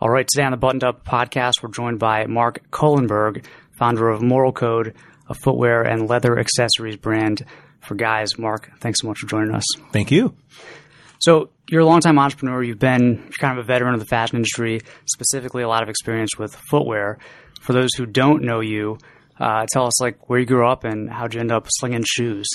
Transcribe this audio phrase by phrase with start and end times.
[0.00, 3.44] All right, today on the Buttoned Up podcast, we're joined by Mark Kohlenberg,
[3.76, 4.94] founder of Moral Code,
[5.28, 7.44] a footwear and leather accessories brand
[7.80, 8.38] for guys.
[8.38, 9.64] Mark, thanks so much for joining us.
[9.90, 10.36] Thank you.
[11.18, 12.62] So, you're a longtime entrepreneur.
[12.62, 16.38] You've been kind of a veteran of the fashion industry, specifically a lot of experience
[16.38, 17.18] with footwear.
[17.60, 18.98] For those who don't know you,
[19.40, 22.46] uh, tell us like where you grew up and how'd you end up slinging shoes.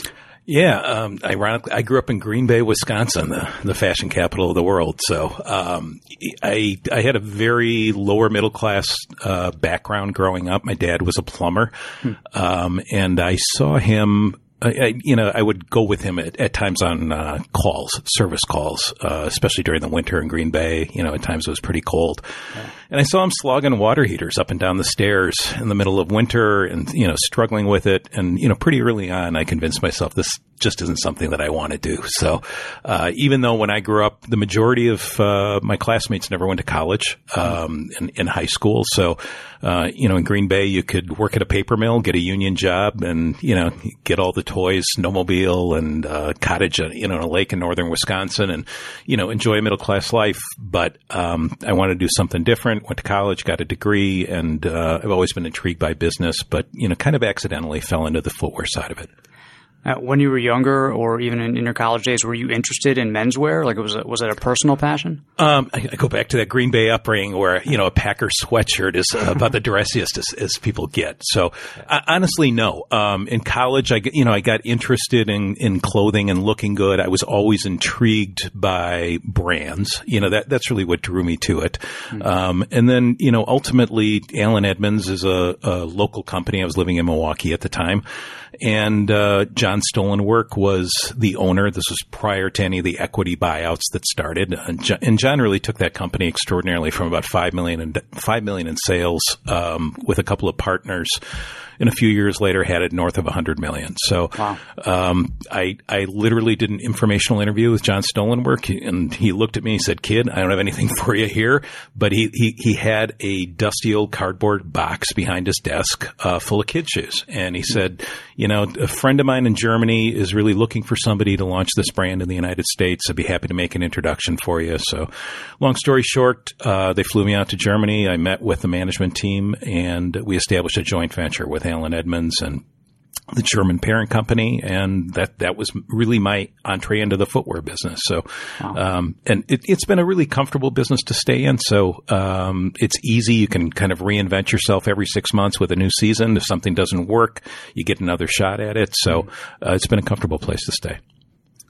[0.46, 4.56] Yeah, um, ironically, I grew up in Green Bay, Wisconsin, the, the fashion capital of
[4.56, 5.00] the world.
[5.02, 6.02] So um,
[6.42, 10.66] I I had a very lower middle class uh, background growing up.
[10.66, 11.72] My dad was a plumber,
[12.02, 12.14] hmm.
[12.34, 16.54] um, and I saw him I, you know, I would go with him at, at
[16.54, 20.90] times on uh, calls, service calls, uh, especially during the winter in Green Bay.
[20.94, 22.22] You know, at times it was pretty cold,
[22.56, 22.70] yeah.
[22.94, 26.00] And I saw him slogging water heaters up and down the stairs in the middle
[26.00, 28.08] of winter, and you know, struggling with it.
[28.14, 30.30] And you know, pretty early on, I convinced myself this
[30.60, 32.04] just isn't something that I want to do.
[32.06, 32.44] So,
[32.86, 36.60] uh, even though when I grew up, the majority of uh, my classmates never went
[36.60, 39.18] to college um, in, in, high school, so
[39.64, 42.20] uh, you know, in Green Bay, you could work at a paper mill, get a
[42.20, 43.72] union job, and you know,
[44.04, 47.90] get all the toys, snowmobile, and uh, cottage, uh, you know, a lake in northern
[47.90, 48.68] Wisconsin, and
[49.06, 50.42] you know, enjoy a middle class life.
[50.60, 52.83] But um, I wanted to do something different.
[52.84, 56.68] Went to college, got a degree, and uh, I've always been intrigued by business, but
[56.74, 59.10] you know, kind of accidentally fell into the footwear side of it.
[59.86, 62.98] Uh, when you were younger, or even in, in, your college days, were you interested
[62.98, 63.66] in menswear?
[63.66, 65.26] Like, was it, was it a personal passion?
[65.38, 68.30] Um, I, I, go back to that Green Bay upbringing, where you know a Packer
[68.42, 71.18] sweatshirt is about the dressiest as, as, people get.
[71.22, 71.52] So,
[71.86, 72.86] uh, honestly, no.
[72.92, 77.02] Um, in college, I you know I got interested in in clothing and looking good.
[77.02, 80.02] I was always intrigued by brands.
[80.06, 81.78] You know that that's really what drew me to it.
[82.08, 82.22] Mm-hmm.
[82.22, 86.62] Um, and then you know ultimately, Allen Edmonds is a, a local company.
[86.62, 88.04] I was living in Milwaukee at the time.
[88.62, 91.72] And uh, John Stollenwerk was the owner.
[91.72, 94.54] This was prior to any of the equity buyouts that started.
[94.54, 98.78] And John really took that company extraordinarily from about five million in, five million in
[98.78, 101.10] sales um, with a couple of partners
[101.80, 103.96] and a few years later had it north of 100 million.
[104.06, 104.58] So wow.
[104.86, 109.64] um, I, I literally did an informational interview with John Stollenwerk, and he looked at
[109.64, 111.64] me and said, Kid, I don't have anything for you here.
[111.96, 116.62] But he, he, he had a dusty old cardboard box behind his desk uh, full
[116.62, 117.26] of kid shoes.
[117.28, 118.04] And he said,
[118.36, 121.70] You know, a friend of mine in Germany is really looking for somebody to launch
[121.76, 123.06] this brand in the United States.
[123.10, 124.78] I'd be happy to make an introduction for you.
[124.80, 125.10] So,
[125.60, 128.08] long story short, uh, they flew me out to Germany.
[128.08, 132.42] I met with the management team, and we established a joint venture with Allen Edmonds
[132.42, 132.64] and
[133.34, 138.00] the German parent company, and that that was really my entree into the footwear business.
[138.04, 138.26] So,
[138.62, 138.76] wow.
[138.76, 141.58] um, and it, has been a really comfortable business to stay in.
[141.58, 143.36] So, um, it's easy.
[143.36, 146.36] You can kind of reinvent yourself every six months with a new season.
[146.36, 147.42] If something doesn't work,
[147.74, 148.94] you get another shot at it.
[148.94, 149.28] So,
[149.66, 151.00] uh, it's been a comfortable place to stay.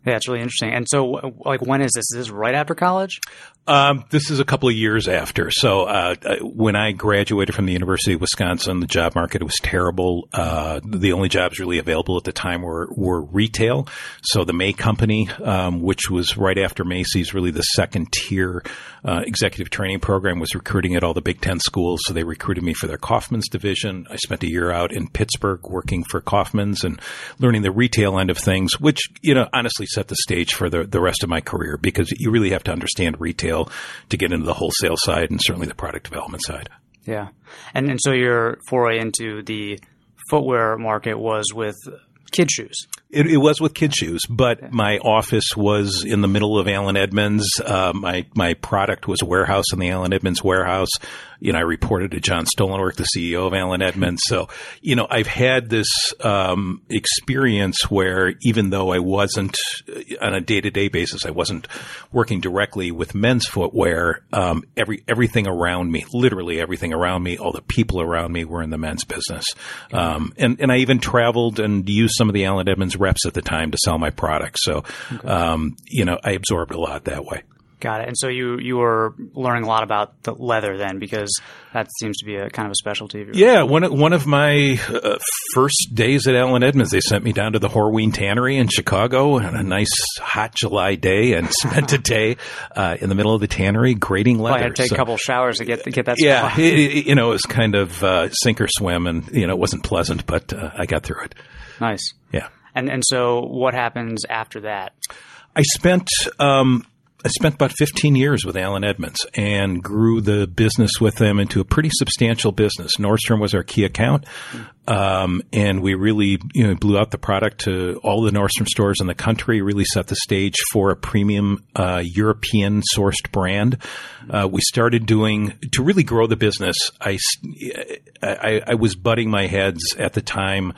[0.06, 0.74] Yeah, it's really interesting.
[0.74, 2.06] And so, like, when is this?
[2.12, 3.22] Is this right after college?
[3.66, 5.50] Um, this is a couple of years after.
[5.50, 9.56] So uh, uh, when I graduated from the University of Wisconsin, the job market was
[9.64, 10.28] terrible.
[10.34, 13.88] Uh, the only jobs really available at the time were were retail.
[14.22, 18.64] So the May Company, um, which was right after Macy's, really the second tier
[19.06, 22.02] uh, executive training program, was recruiting at all the Big Ten schools.
[22.04, 24.08] So they recruited me for their Kaufmann's division.
[24.10, 27.02] I spent a year out in Pittsburgh working for Kaufmann's and
[27.40, 30.84] learning the retail end of things, which you know honestly set the stage for the
[30.84, 33.70] the rest of my career because you really have to understand retail retail
[34.10, 36.70] to get into the wholesale side and certainly the product development side.
[37.06, 37.30] Yeah.
[37.74, 39.80] And and so your foray into the
[40.30, 41.76] footwear market was with
[42.32, 42.76] kid shoes.
[43.14, 46.98] It, it, was with kid shoes, but my office was in the middle of Allen
[46.98, 47.48] Edmonds.
[47.64, 50.90] Uh, my my product was a warehouse in the Allen Edmonds warehouse.
[51.40, 54.22] You know, I reported to John Stollenwerk, the CEO of Allen Edmonds.
[54.26, 54.48] So,
[54.82, 55.88] you know, I've had this
[56.22, 59.58] um, experience where even though I wasn't
[59.94, 61.68] uh, on a day to day basis, I wasn't
[62.12, 64.24] working directly with men's footwear.
[64.32, 68.64] Um, every everything around me, literally everything around me, all the people around me were
[68.64, 69.46] in the men's business.
[69.92, 73.34] Um, and and I even traveled and used some of the Allen Edmonds reps at
[73.34, 74.62] the time to sell my products.
[74.64, 74.84] So,
[75.14, 75.28] okay.
[75.28, 77.44] um, you know, I absorbed a lot that way.
[77.84, 78.08] Got it.
[78.08, 81.30] And so you you were learning a lot about the leather then, because
[81.74, 83.24] that seems to be a kind of a specialty.
[83.24, 85.18] Of yeah, one of, one of my uh,
[85.54, 89.36] first days at Allen Edmonds, they sent me down to the Horween Tannery in Chicago
[89.38, 92.38] on a nice hot July day, and spent a day
[92.74, 94.54] uh, in the middle of the tannery grading leather.
[94.54, 96.16] Well, I had to take so, a couple showers to get to get that.
[96.20, 99.46] Yeah, it, it, you know, it was kind of uh, sink or swim, and you
[99.46, 101.36] know, it wasn't pleasant, but uh, I got through it.
[101.82, 102.14] Nice.
[102.32, 102.48] Yeah.
[102.76, 104.94] And and so what happens after that?
[105.56, 106.10] I spent
[106.40, 106.86] um,
[107.26, 111.62] I spent about 15 years with Allen Edmonds and grew the business with them into
[111.62, 112.92] a pretty substantial business.
[113.00, 114.26] Nordstrom was our key account.
[114.86, 119.00] Um, and we really, you know, blew out the product to all the Nordstrom stores
[119.00, 123.78] in the country, really set the stage for a premium, uh, European sourced brand.
[124.30, 127.18] Uh, we started doing, to really grow the business, I,
[128.22, 130.74] I, I was butting my heads at the time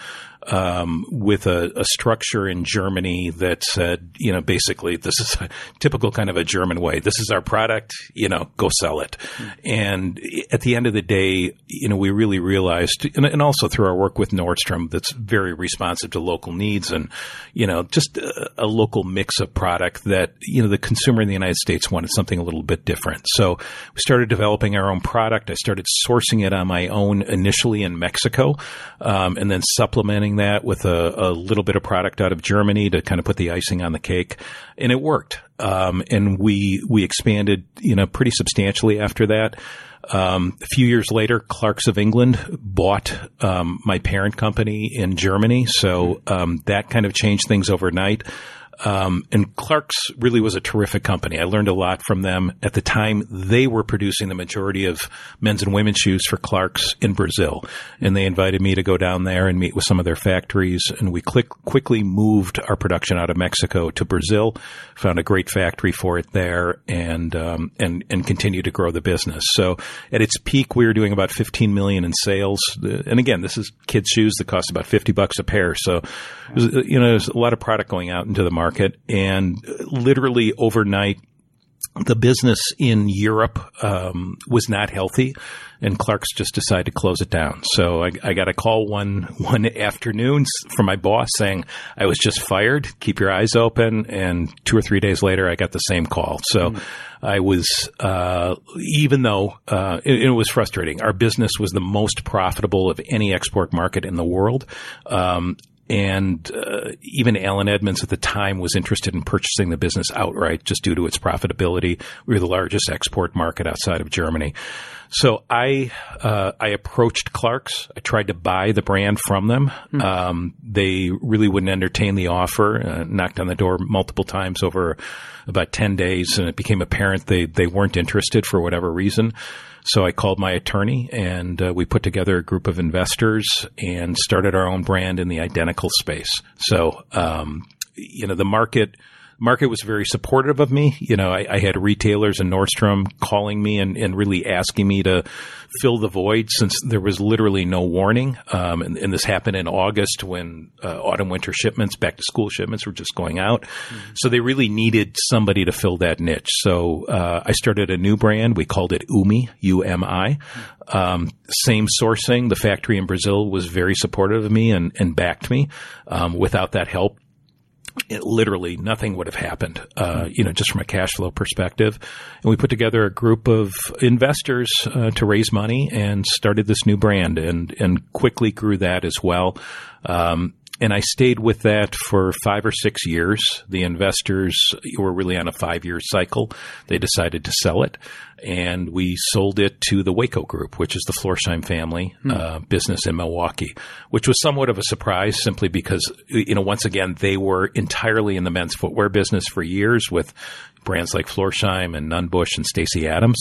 [0.47, 5.49] um, with a, a, structure in Germany that said, you know, basically this is a
[5.79, 6.99] typical kind of a German way.
[6.99, 9.17] This is our product, you know, go sell it.
[9.19, 9.49] Mm-hmm.
[9.65, 10.21] And
[10.51, 13.87] at the end of the day, you know, we really realized, and, and, also through
[13.87, 17.09] our work with Nordstrom, that's very responsive to local needs and,
[17.53, 21.27] you know, just a, a local mix of product that, you know, the consumer in
[21.27, 23.25] the United States wanted something a little bit different.
[23.33, 25.49] So we started developing our own product.
[25.49, 28.55] I started sourcing it on my own initially in Mexico,
[29.01, 32.89] um, and then supplementing that with a, a, little bit of product out of Germany
[32.89, 34.37] to kind of put the icing on the cake,
[34.77, 35.39] and it worked.
[35.59, 39.55] Um, and we we expanded, you know, pretty substantially after that.
[40.11, 45.65] Um, a few years later, Clarks of England bought um, my parent company in Germany,
[45.67, 48.23] so um, that kind of changed things overnight.
[48.83, 51.39] Um, and Clark's really was a terrific company.
[51.39, 52.53] I learned a lot from them.
[52.61, 56.95] At the time, they were producing the majority of men's and women's shoes for Clark's
[57.01, 57.63] in Brazil.
[58.01, 60.83] And they invited me to go down there and meet with some of their factories.
[60.99, 64.55] And we click, quickly moved our production out of Mexico to Brazil,
[64.95, 69.01] found a great factory for it there and, um, and, and continued to grow the
[69.01, 69.43] business.
[69.53, 69.77] So
[70.11, 72.59] at its peak, we were doing about 15 million in sales.
[72.81, 75.75] And again, this is kids shoes that cost about 50 bucks a pair.
[75.75, 76.01] So,
[76.53, 79.57] was, you know, there's a lot of product going out into the market market, and
[79.91, 81.19] literally overnight,
[82.05, 85.35] the business in Europe um, was not healthy,
[85.81, 87.61] and Clark's just decided to close it down.
[87.73, 90.45] So I, I, got a call one one afternoon
[90.75, 91.65] from my boss saying
[91.97, 92.87] I was just fired.
[92.99, 94.07] Keep your eyes open.
[94.07, 96.39] And two or three days later, I got the same call.
[96.43, 96.81] So mm.
[97.21, 102.23] I was, uh, even though uh, it, it, was frustrating, our business was the most
[102.23, 104.65] profitable of any export market in the world.
[105.05, 105.57] Um,
[105.89, 110.63] and uh, even Allen Edmonds at the time was interested in purchasing the business outright
[110.63, 112.01] just due to its profitability.
[112.25, 114.55] We were the largest export market outside of Germany.
[115.09, 115.91] So I
[116.21, 117.87] uh, I approached Clark's.
[117.95, 119.71] I tried to buy the brand from them.
[119.93, 120.03] Mm.
[120.03, 122.81] Um, they really wouldn't entertain the offer.
[122.81, 124.97] Uh, knocked on the door multiple times over
[125.47, 129.33] about ten days, and it became apparent they they weren't interested for whatever reason.
[129.85, 133.45] So I called my attorney and uh, we put together a group of investors
[133.77, 136.41] and started our own brand in the identical space.
[136.57, 138.95] So, um, you know, the market
[139.39, 140.95] market was very supportive of me.
[140.99, 145.03] You know, I, I had retailers and Nordstrom calling me and, and, really asking me
[145.03, 145.23] to
[145.81, 148.37] fill the void since there was literally no warning.
[148.51, 152.49] Um, and, and, this happened in August when uh, autumn winter shipments, back to school
[152.49, 153.63] shipments were just going out.
[153.63, 154.11] Mm-hmm.
[154.15, 156.47] So they really needed somebody to fill that niche.
[156.61, 158.55] So uh, I started a new brand.
[158.55, 160.37] We called it Umi, U M I.
[160.87, 162.49] Um, same sourcing.
[162.49, 165.69] The factory in Brazil was very supportive of me and, and backed me.
[166.07, 167.19] Um, without that help,
[168.09, 171.97] it, literally nothing would have happened, uh, you know, just from a cash flow perspective.
[172.43, 176.85] And we put together a group of investors uh, to raise money and started this
[176.85, 179.57] new brand and, and quickly grew that as well.
[180.05, 183.41] Um, and I stayed with that for five or six years.
[183.69, 184.57] The investors
[184.97, 186.51] were really on a five year cycle.
[186.87, 187.97] They decided to sell it,
[188.43, 192.31] and we sold it to the Weyco Group, which is the Florsheim family hmm.
[192.31, 193.75] uh, business in Milwaukee,
[194.09, 198.35] which was somewhat of a surprise simply because, you know, once again, they were entirely
[198.35, 200.33] in the men's footwear business for years with
[200.85, 203.37] brands like Florsheim and Nunn Bush and Stacy Adams.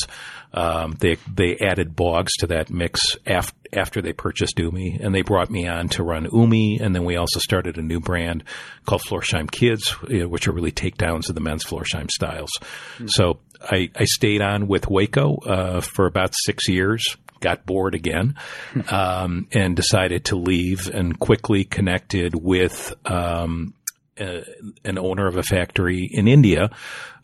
[0.53, 5.23] Um, they they added Bogs to that mix af- after they purchased Umi, and they
[5.23, 8.45] brought me on to run Umi, and then we also started a new brand
[8.87, 12.51] called Florsheim Kids, which are really takedowns of the men's Florsheim styles.
[12.61, 13.07] Mm-hmm.
[13.09, 17.17] So I, I, stayed on with Weyco uh, for about six years.
[17.41, 18.37] Got bored again,
[18.73, 18.95] hmm.
[18.95, 23.75] um, and decided to leave, and quickly connected with um,
[24.19, 24.41] uh,
[24.85, 26.71] an owner of a factory in India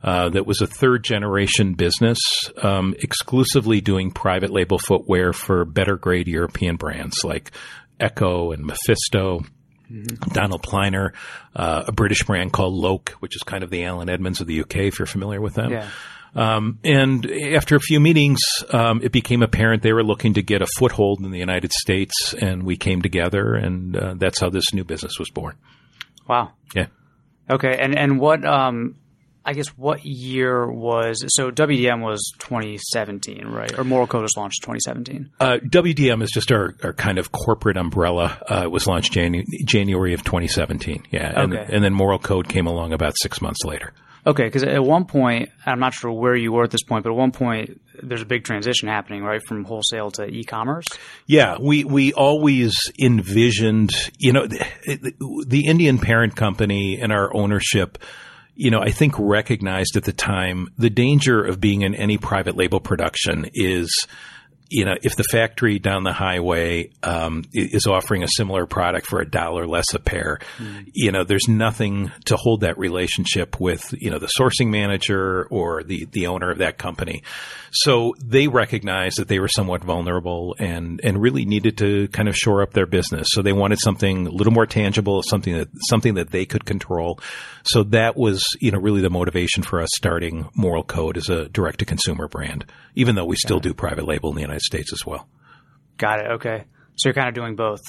[0.02, 2.18] uh, that was a third generation business,
[2.62, 7.52] um, exclusively doing private label footwear for better grade European brands like
[8.00, 9.44] Ecco and Mephisto.
[9.90, 10.32] Mm-hmm.
[10.32, 11.12] Donald Pliner,
[11.54, 14.60] uh, a British brand called Loake, which is kind of the Allen Edmonds of the
[14.60, 15.72] UK, if you're familiar with them.
[15.72, 15.88] Yeah.
[16.34, 20.62] Um, and after a few meetings, um, it became apparent they were looking to get
[20.62, 24.72] a foothold in the United States, and we came together, and uh, that's how this
[24.72, 25.56] new business was born.
[26.28, 26.52] Wow.
[26.74, 26.86] Yeah.
[27.48, 27.76] Okay.
[27.78, 28.96] And and what um
[29.44, 33.76] I guess what year was so WDM was 2017, right?
[33.78, 35.30] Or Moral Code was launched 2017.
[35.40, 38.40] Uh, WDM is just our, our kind of corporate umbrella.
[38.48, 41.04] Uh, it was launched Janu- January of 2017.
[41.10, 41.74] Yeah, and, okay.
[41.74, 43.92] and then Moral Code came along about six months later.
[44.26, 47.10] Okay, because at one point, I'm not sure where you were at this point, but
[47.10, 50.86] at one point, there's a big transition happening, right, from wholesale to e-commerce.
[51.26, 54.64] Yeah, we we always envisioned, you know, the,
[55.46, 57.98] the Indian parent company and our ownership
[58.56, 62.58] you know, I think recognized at the time the danger of being in any private
[62.58, 64.06] label production is
[64.70, 69.20] you know, if the factory down the highway um, is offering a similar product for
[69.20, 70.88] a dollar less a pair, mm.
[70.94, 75.82] you know, there's nothing to hold that relationship with, you know, the sourcing manager or
[75.82, 77.24] the the owner of that company.
[77.72, 82.36] So they recognized that they were somewhat vulnerable and and really needed to kind of
[82.36, 83.26] shore up their business.
[83.32, 87.18] So they wanted something a little more tangible, something that something that they could control.
[87.64, 91.48] So that was, you know, really the motivation for us starting Moral Code as a
[91.48, 94.64] direct to consumer brand, even though we still do private label in the United United
[94.64, 95.28] States as well.
[95.96, 96.26] Got it.
[96.32, 96.64] Okay.
[96.96, 97.80] So you're kind of doing both.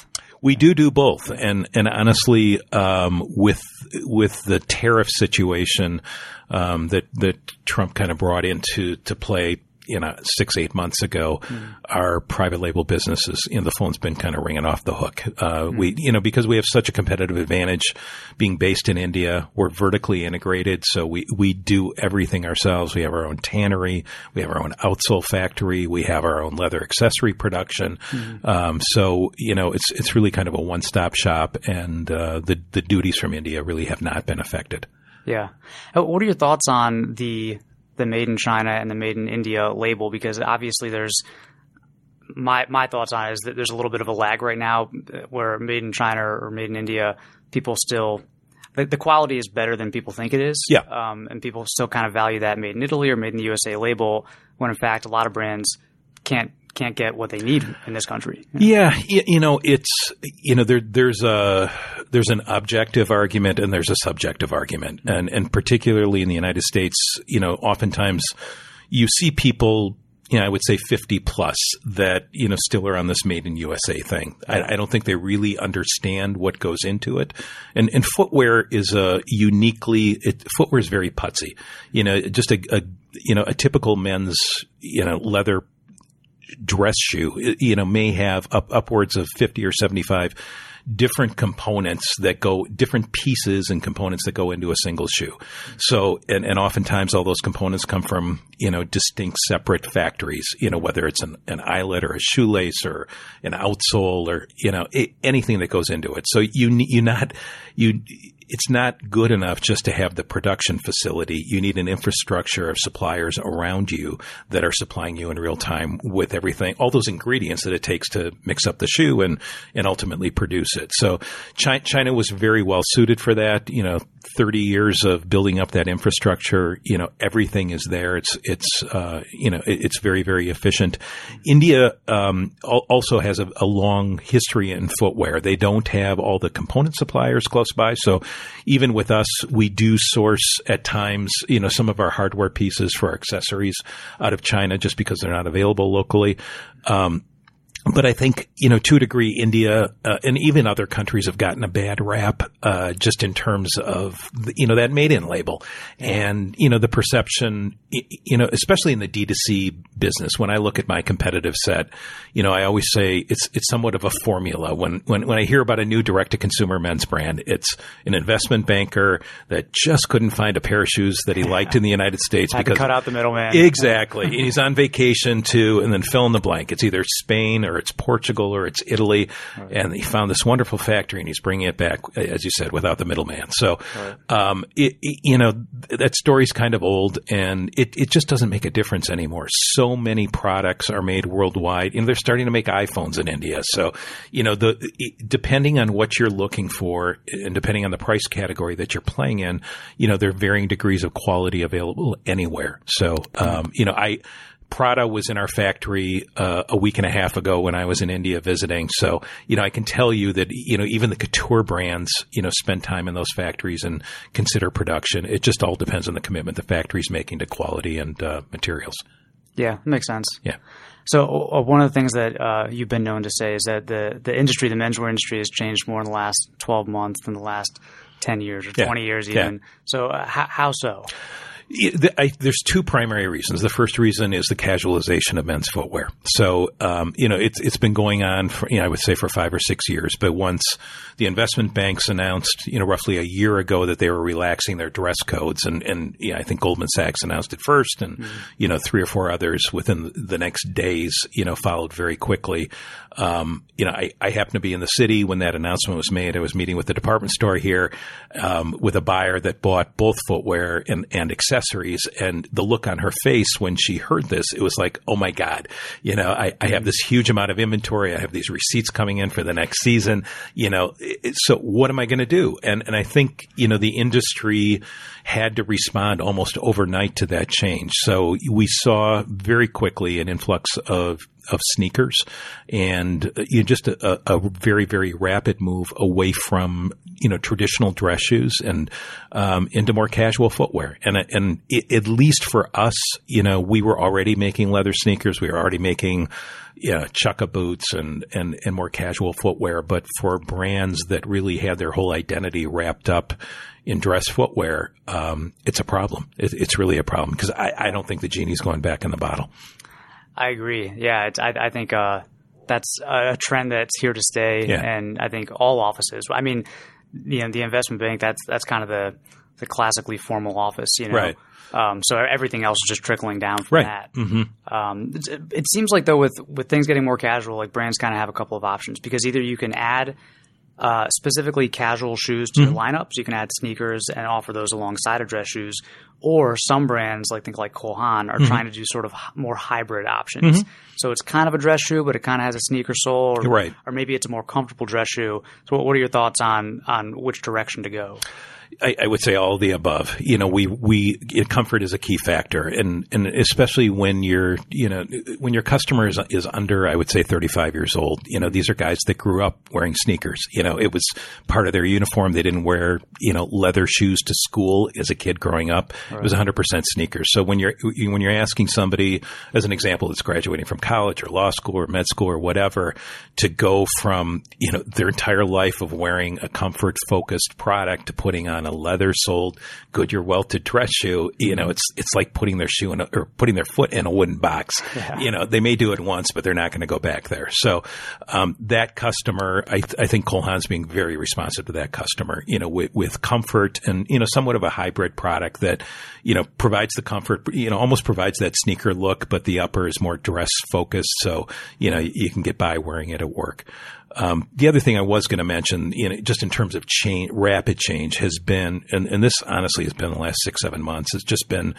[0.42, 3.62] We do do both, and and honestly, um, with
[3.94, 6.02] with the tariff situation
[6.50, 11.02] um, that that Trump kind of brought into to play you know six eight months
[11.02, 11.76] ago, mm.
[11.86, 15.24] our private label businesses, you know, the phone's been kind of ringing off the hook.
[15.38, 15.78] Uh, mm.
[15.78, 17.84] We you know because we have such a competitive advantage
[18.38, 22.96] being based in India, we're vertically integrated, so we we do everything ourselves.
[22.96, 26.56] We have our own tannery, we have our own outsole factory, we have our own
[26.56, 27.98] leather accessory production.
[28.10, 28.46] Mm.
[28.48, 32.40] Um, so you know it's it's really kind of a one stop shop, and uh,
[32.40, 34.88] the the duties from India really have not been affected.
[35.26, 35.50] Yeah.
[35.96, 37.60] Uh, what are your thoughts on the
[37.98, 41.22] the made in China and the made in India label because obviously there's
[42.36, 44.58] my my thoughts on it is that there's a little bit of a lag right
[44.58, 44.86] now
[45.30, 47.18] where made in China or made in India
[47.52, 48.22] people still
[48.76, 50.66] the, the quality is better than people think it is.
[50.70, 50.80] Yeah.
[50.80, 53.44] Um, and people still kind of value that made in Italy or made in the
[53.44, 54.26] USA label
[54.58, 55.78] when in fact a lot of brands
[56.24, 58.46] can't can't get what they need in this country.
[58.54, 61.72] Yeah, you know, it's you know there there's a
[62.12, 66.64] there's an objective argument and there's a subjective argument, and and particularly in the United
[66.64, 68.24] States, you know, oftentimes
[68.90, 69.98] you see people.
[70.30, 73.46] You know, I would say 50 plus that, you know, still are on this made
[73.46, 74.38] in USA thing.
[74.48, 77.34] I, I don't think they really understand what goes into it.
[77.76, 81.58] And, and footwear is a uniquely, it, footwear is very putsy.
[81.92, 82.82] You know, just a, a
[83.14, 84.38] you know, a typical men's,
[84.80, 85.64] you know, leather
[86.64, 90.34] dress shoe, you know, may have up, upwards of 50 or 75
[90.96, 95.38] different components that go, different pieces and components that go into a single shoe.
[95.78, 100.70] So, and, and oftentimes all those components come from, you know, distinct separate factories, you
[100.70, 103.08] know, whether it's an, an eyelet or a shoelace or
[103.44, 106.26] an outsole or, you know, it, anything that goes into it.
[106.28, 107.34] So you, you not,
[107.76, 108.02] you,
[108.52, 111.42] it's not good enough just to have the production facility.
[111.48, 116.02] You need an infrastructure of suppliers around you that are supplying you in real time
[116.04, 119.40] with everything, all those ingredients that it takes to mix up the shoe and,
[119.74, 120.92] and ultimately produce it.
[120.94, 121.22] So
[121.56, 123.70] China was very well suited for that.
[123.70, 124.00] You know,
[124.36, 128.18] 30 years of building up that infrastructure, you know, everything is there.
[128.18, 130.98] It's, it's, uh, you know, it's very, very efficient.
[131.46, 135.40] India, um, also has a, a long history in footwear.
[135.40, 137.94] They don't have all the component suppliers close by.
[137.94, 138.22] So
[138.66, 142.94] even with us, we do source at times, you know, some of our hardware pieces
[142.94, 143.76] for our accessories
[144.20, 146.38] out of China just because they're not available locally.
[146.86, 147.24] Um,
[147.86, 151.38] but I think you know to a degree, India uh, and even other countries have
[151.38, 155.28] gotten a bad rap uh, just in terms of the, you know that made in
[155.28, 155.64] label
[156.00, 160.38] and you know the perception you know especially in the D 2 C business.
[160.38, 161.88] When I look at my competitive set,
[162.34, 164.74] you know I always say it's it's somewhat of a formula.
[164.74, 168.14] When when when I hear about a new direct to consumer men's brand, it's an
[168.14, 171.90] investment banker that just couldn't find a pair of shoes that he liked in the
[171.90, 174.26] United States Had because cut out the middleman exactly.
[174.26, 176.72] and he's on vacation too, and then fill in the blank.
[176.72, 179.30] It's either Spain or it's Portugal or it's Italy.
[179.58, 179.72] Right.
[179.72, 182.98] And he found this wonderful factory and he's bringing it back, as you said, without
[182.98, 183.52] the middleman.
[183.52, 184.16] So, right.
[184.30, 185.54] um, it, it, you know,
[185.90, 189.48] that story's kind of old and it, it just doesn't make a difference anymore.
[189.50, 193.62] So many products are made worldwide and they're starting to make iPhones in India.
[193.64, 193.94] So,
[194.32, 194.92] you know, the,
[195.26, 199.40] depending on what you're looking for and depending on the price category that you're playing
[199.40, 199.62] in,
[199.98, 202.80] you know, there are varying degrees of quality available anywhere.
[202.86, 204.20] So, um, you know, I,
[204.72, 208.02] Prada was in our factory uh, a week and a half ago when I was
[208.02, 208.90] in India visiting.
[208.90, 212.42] So, you know, I can tell you that, you know, even the couture brands, you
[212.42, 214.02] know, spend time in those factories and
[214.34, 215.26] consider production.
[215.26, 218.96] It just all depends on the commitment the factory's making to quality and uh, materials.
[219.56, 220.26] Yeah, makes sense.
[220.44, 220.56] Yeah.
[221.06, 223.88] So uh, one of the things that uh, you've been known to say is that
[223.88, 227.34] the the industry, the menswear industry, has changed more in the last twelve months than
[227.34, 227.80] the last
[228.22, 229.56] ten years or twenty years even.
[229.56, 229.68] Yeah.
[229.86, 231.06] So uh, how, how so?
[232.18, 233.62] I, there's two primary reasons.
[233.62, 236.10] The first reason is the casualization of men's footwear.
[236.26, 239.16] So, um, you know, it's it's been going on for, you know, I would say
[239.16, 240.16] for five or six years.
[240.20, 240.64] But once
[241.18, 244.90] the investment banks announced, you know, roughly a year ago that they were relaxing their
[244.90, 248.40] dress codes, and and yeah, I think Goldman Sachs announced it first, and mm-hmm.
[248.58, 252.70] you know, three or four others within the next days, you know, followed very quickly.
[253.18, 256.12] Um, you know, I, I happened to be in the city when that announcement was
[256.12, 256.38] made.
[256.38, 257.92] I was meeting with the department store here
[258.40, 261.61] um, with a buyer that bought both footwear and, and accessories.
[262.20, 265.32] And the look on her face when she heard this, it was like, oh my
[265.32, 265.68] God,
[266.02, 268.16] you know, I, I have this huge amount of inventory.
[268.16, 270.26] I have these receipts coming in for the next season.
[270.54, 272.58] You know, it, so what am I going to do?
[272.64, 274.82] And, and I think, you know, the industry
[275.24, 277.92] had to respond almost overnight to that change.
[278.02, 281.20] So we saw very quickly an influx of
[281.52, 282.18] of sneakers
[282.70, 287.38] and uh, you know, just a, a, very very rapid move away from you know
[287.38, 288.90] traditional dress shoes and
[289.32, 292.96] um, into more casual footwear and and it, at least for us
[293.28, 296.28] you know we were already making leather sneakers we were already making
[296.82, 301.78] you chukka boots and, and, and more casual footwear, but for brands that really had
[301.78, 303.34] their whole identity wrapped up
[303.86, 306.30] in dress footwear, um, it's a problem.
[306.38, 309.12] It, it's really a problem because I, I don't think the genie's going back in
[309.12, 309.50] the bottle.
[310.36, 310.92] I agree.
[310.96, 312.22] Yeah, I, I think uh,
[312.68, 314.82] that's a trend that's here to stay, yeah.
[314.82, 316.24] and I think all offices.
[316.32, 316.66] I mean,
[317.26, 318.22] you know, the investment bank.
[318.22, 319.16] That's that's kind of the
[319.58, 320.90] the classically formal office.
[321.00, 321.38] You know, right.
[321.74, 323.86] Um, so everything else is just trickling down from right.
[323.86, 324.14] that.
[324.14, 324.74] Mm-hmm.
[324.74, 328.14] Um, it, it, seems like though with with things getting more casual, like brands kind
[328.14, 330.18] of have a couple of options because either you can add
[330.78, 332.74] uh, specifically casual shoes to mm-hmm.
[332.74, 333.12] your lineup.
[333.14, 335.80] So you can add sneakers and offer those alongside of dress shoes.
[336.24, 338.46] Or some brands, like think like Cole Haan, are mm-hmm.
[338.46, 340.60] trying to do sort of more hybrid options.
[340.60, 340.70] Mm-hmm.
[340.98, 343.40] So it's kind of a dress shoe, but it kind of has a sneaker sole,
[343.40, 343.74] or, right.
[343.88, 345.42] or maybe it's a more comfortable dress shoe.
[345.68, 348.20] So what are your thoughts on on which direction to go?
[348.82, 350.16] I, I, would say all the above.
[350.20, 351.18] You know, we we
[351.50, 355.06] comfort is a key factor, and and especially when you're you know
[355.40, 358.22] when your customer is is under I would say 35 years old.
[358.26, 360.40] You know, these are guys that grew up wearing sneakers.
[360.52, 361.04] You know, it was
[361.48, 362.34] part of their uniform.
[362.34, 365.94] They didn't wear you know leather shoes to school as a kid growing up.
[366.10, 366.18] Right.
[366.18, 367.28] It was 100 percent sneakers.
[367.32, 369.22] So when you're when you're asking somebody,
[369.54, 372.96] as an example, that's graduating from college or law school or med school or whatever,
[373.38, 378.14] to go from you know their entire life of wearing a comfort focused product to
[378.14, 379.60] putting on a leather soled
[379.92, 383.26] Goodyear welted dress shoe, you know, it's it's like putting their shoe in a, or
[383.38, 384.76] putting their foot in a wooden box.
[384.96, 385.20] Yeah.
[385.20, 387.50] You know, they may do it once, but they're not going to go back there.
[387.52, 387.84] So
[388.28, 392.44] um, that customer, I, th- I think Cole Haan's being very responsive to that customer.
[392.48, 395.84] You know, with, with comfort and you know somewhat of a hybrid product that
[396.24, 397.48] you know provides the comfort.
[397.54, 401.14] You know, almost provides that sneaker look, but the upper is more dress focused.
[401.20, 401.48] So
[401.80, 403.66] you know you can get by wearing it at work.
[404.16, 406.86] Um, the other thing I was going to mention, you know, just in terms of
[406.86, 410.82] change, rapid change, has been, and, and this honestly has been the last six, seven
[410.82, 411.76] months, has just been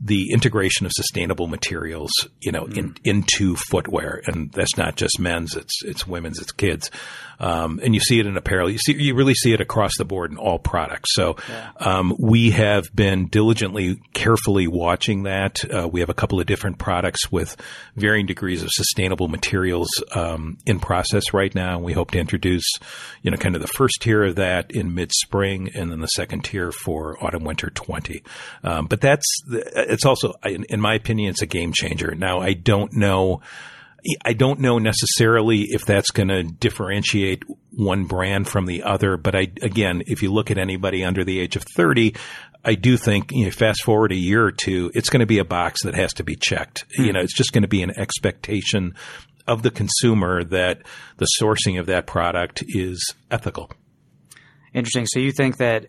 [0.00, 2.10] the integration of sustainable materials,
[2.40, 2.76] you know, mm.
[2.76, 6.90] in, into footwear, and that's not just men's; it's it's women's, it's kids,
[7.38, 8.70] um, and you see it in apparel.
[8.70, 11.14] You see, you really see it across the board in all products.
[11.14, 11.70] So, yeah.
[11.78, 15.58] um, we have been diligently, carefully watching that.
[15.64, 17.56] Uh, we have a couple of different products with
[17.96, 21.78] varying degrees of sustainable materials um, in process right now.
[21.78, 22.66] We hope to introduce,
[23.22, 26.06] you know, kind of the first tier of that in mid spring, and then the
[26.08, 28.22] second tier for autumn winter twenty.
[28.62, 32.14] Um, but that's it's also, in, in my opinion, it's a game changer.
[32.14, 33.42] Now, I don't know.
[34.24, 39.34] I don't know necessarily if that's going to differentiate one brand from the other, but
[39.34, 42.14] I, again, if you look at anybody under the age of 30,
[42.64, 45.38] I do think, you know, fast forward a year or two, it's going to be
[45.38, 46.84] a box that has to be checked.
[46.88, 47.04] Mm-hmm.
[47.04, 48.94] You know, it's just going to be an expectation
[49.46, 50.82] of the consumer that
[51.16, 53.72] the sourcing of that product is ethical.
[54.74, 55.06] Interesting.
[55.06, 55.86] So you think that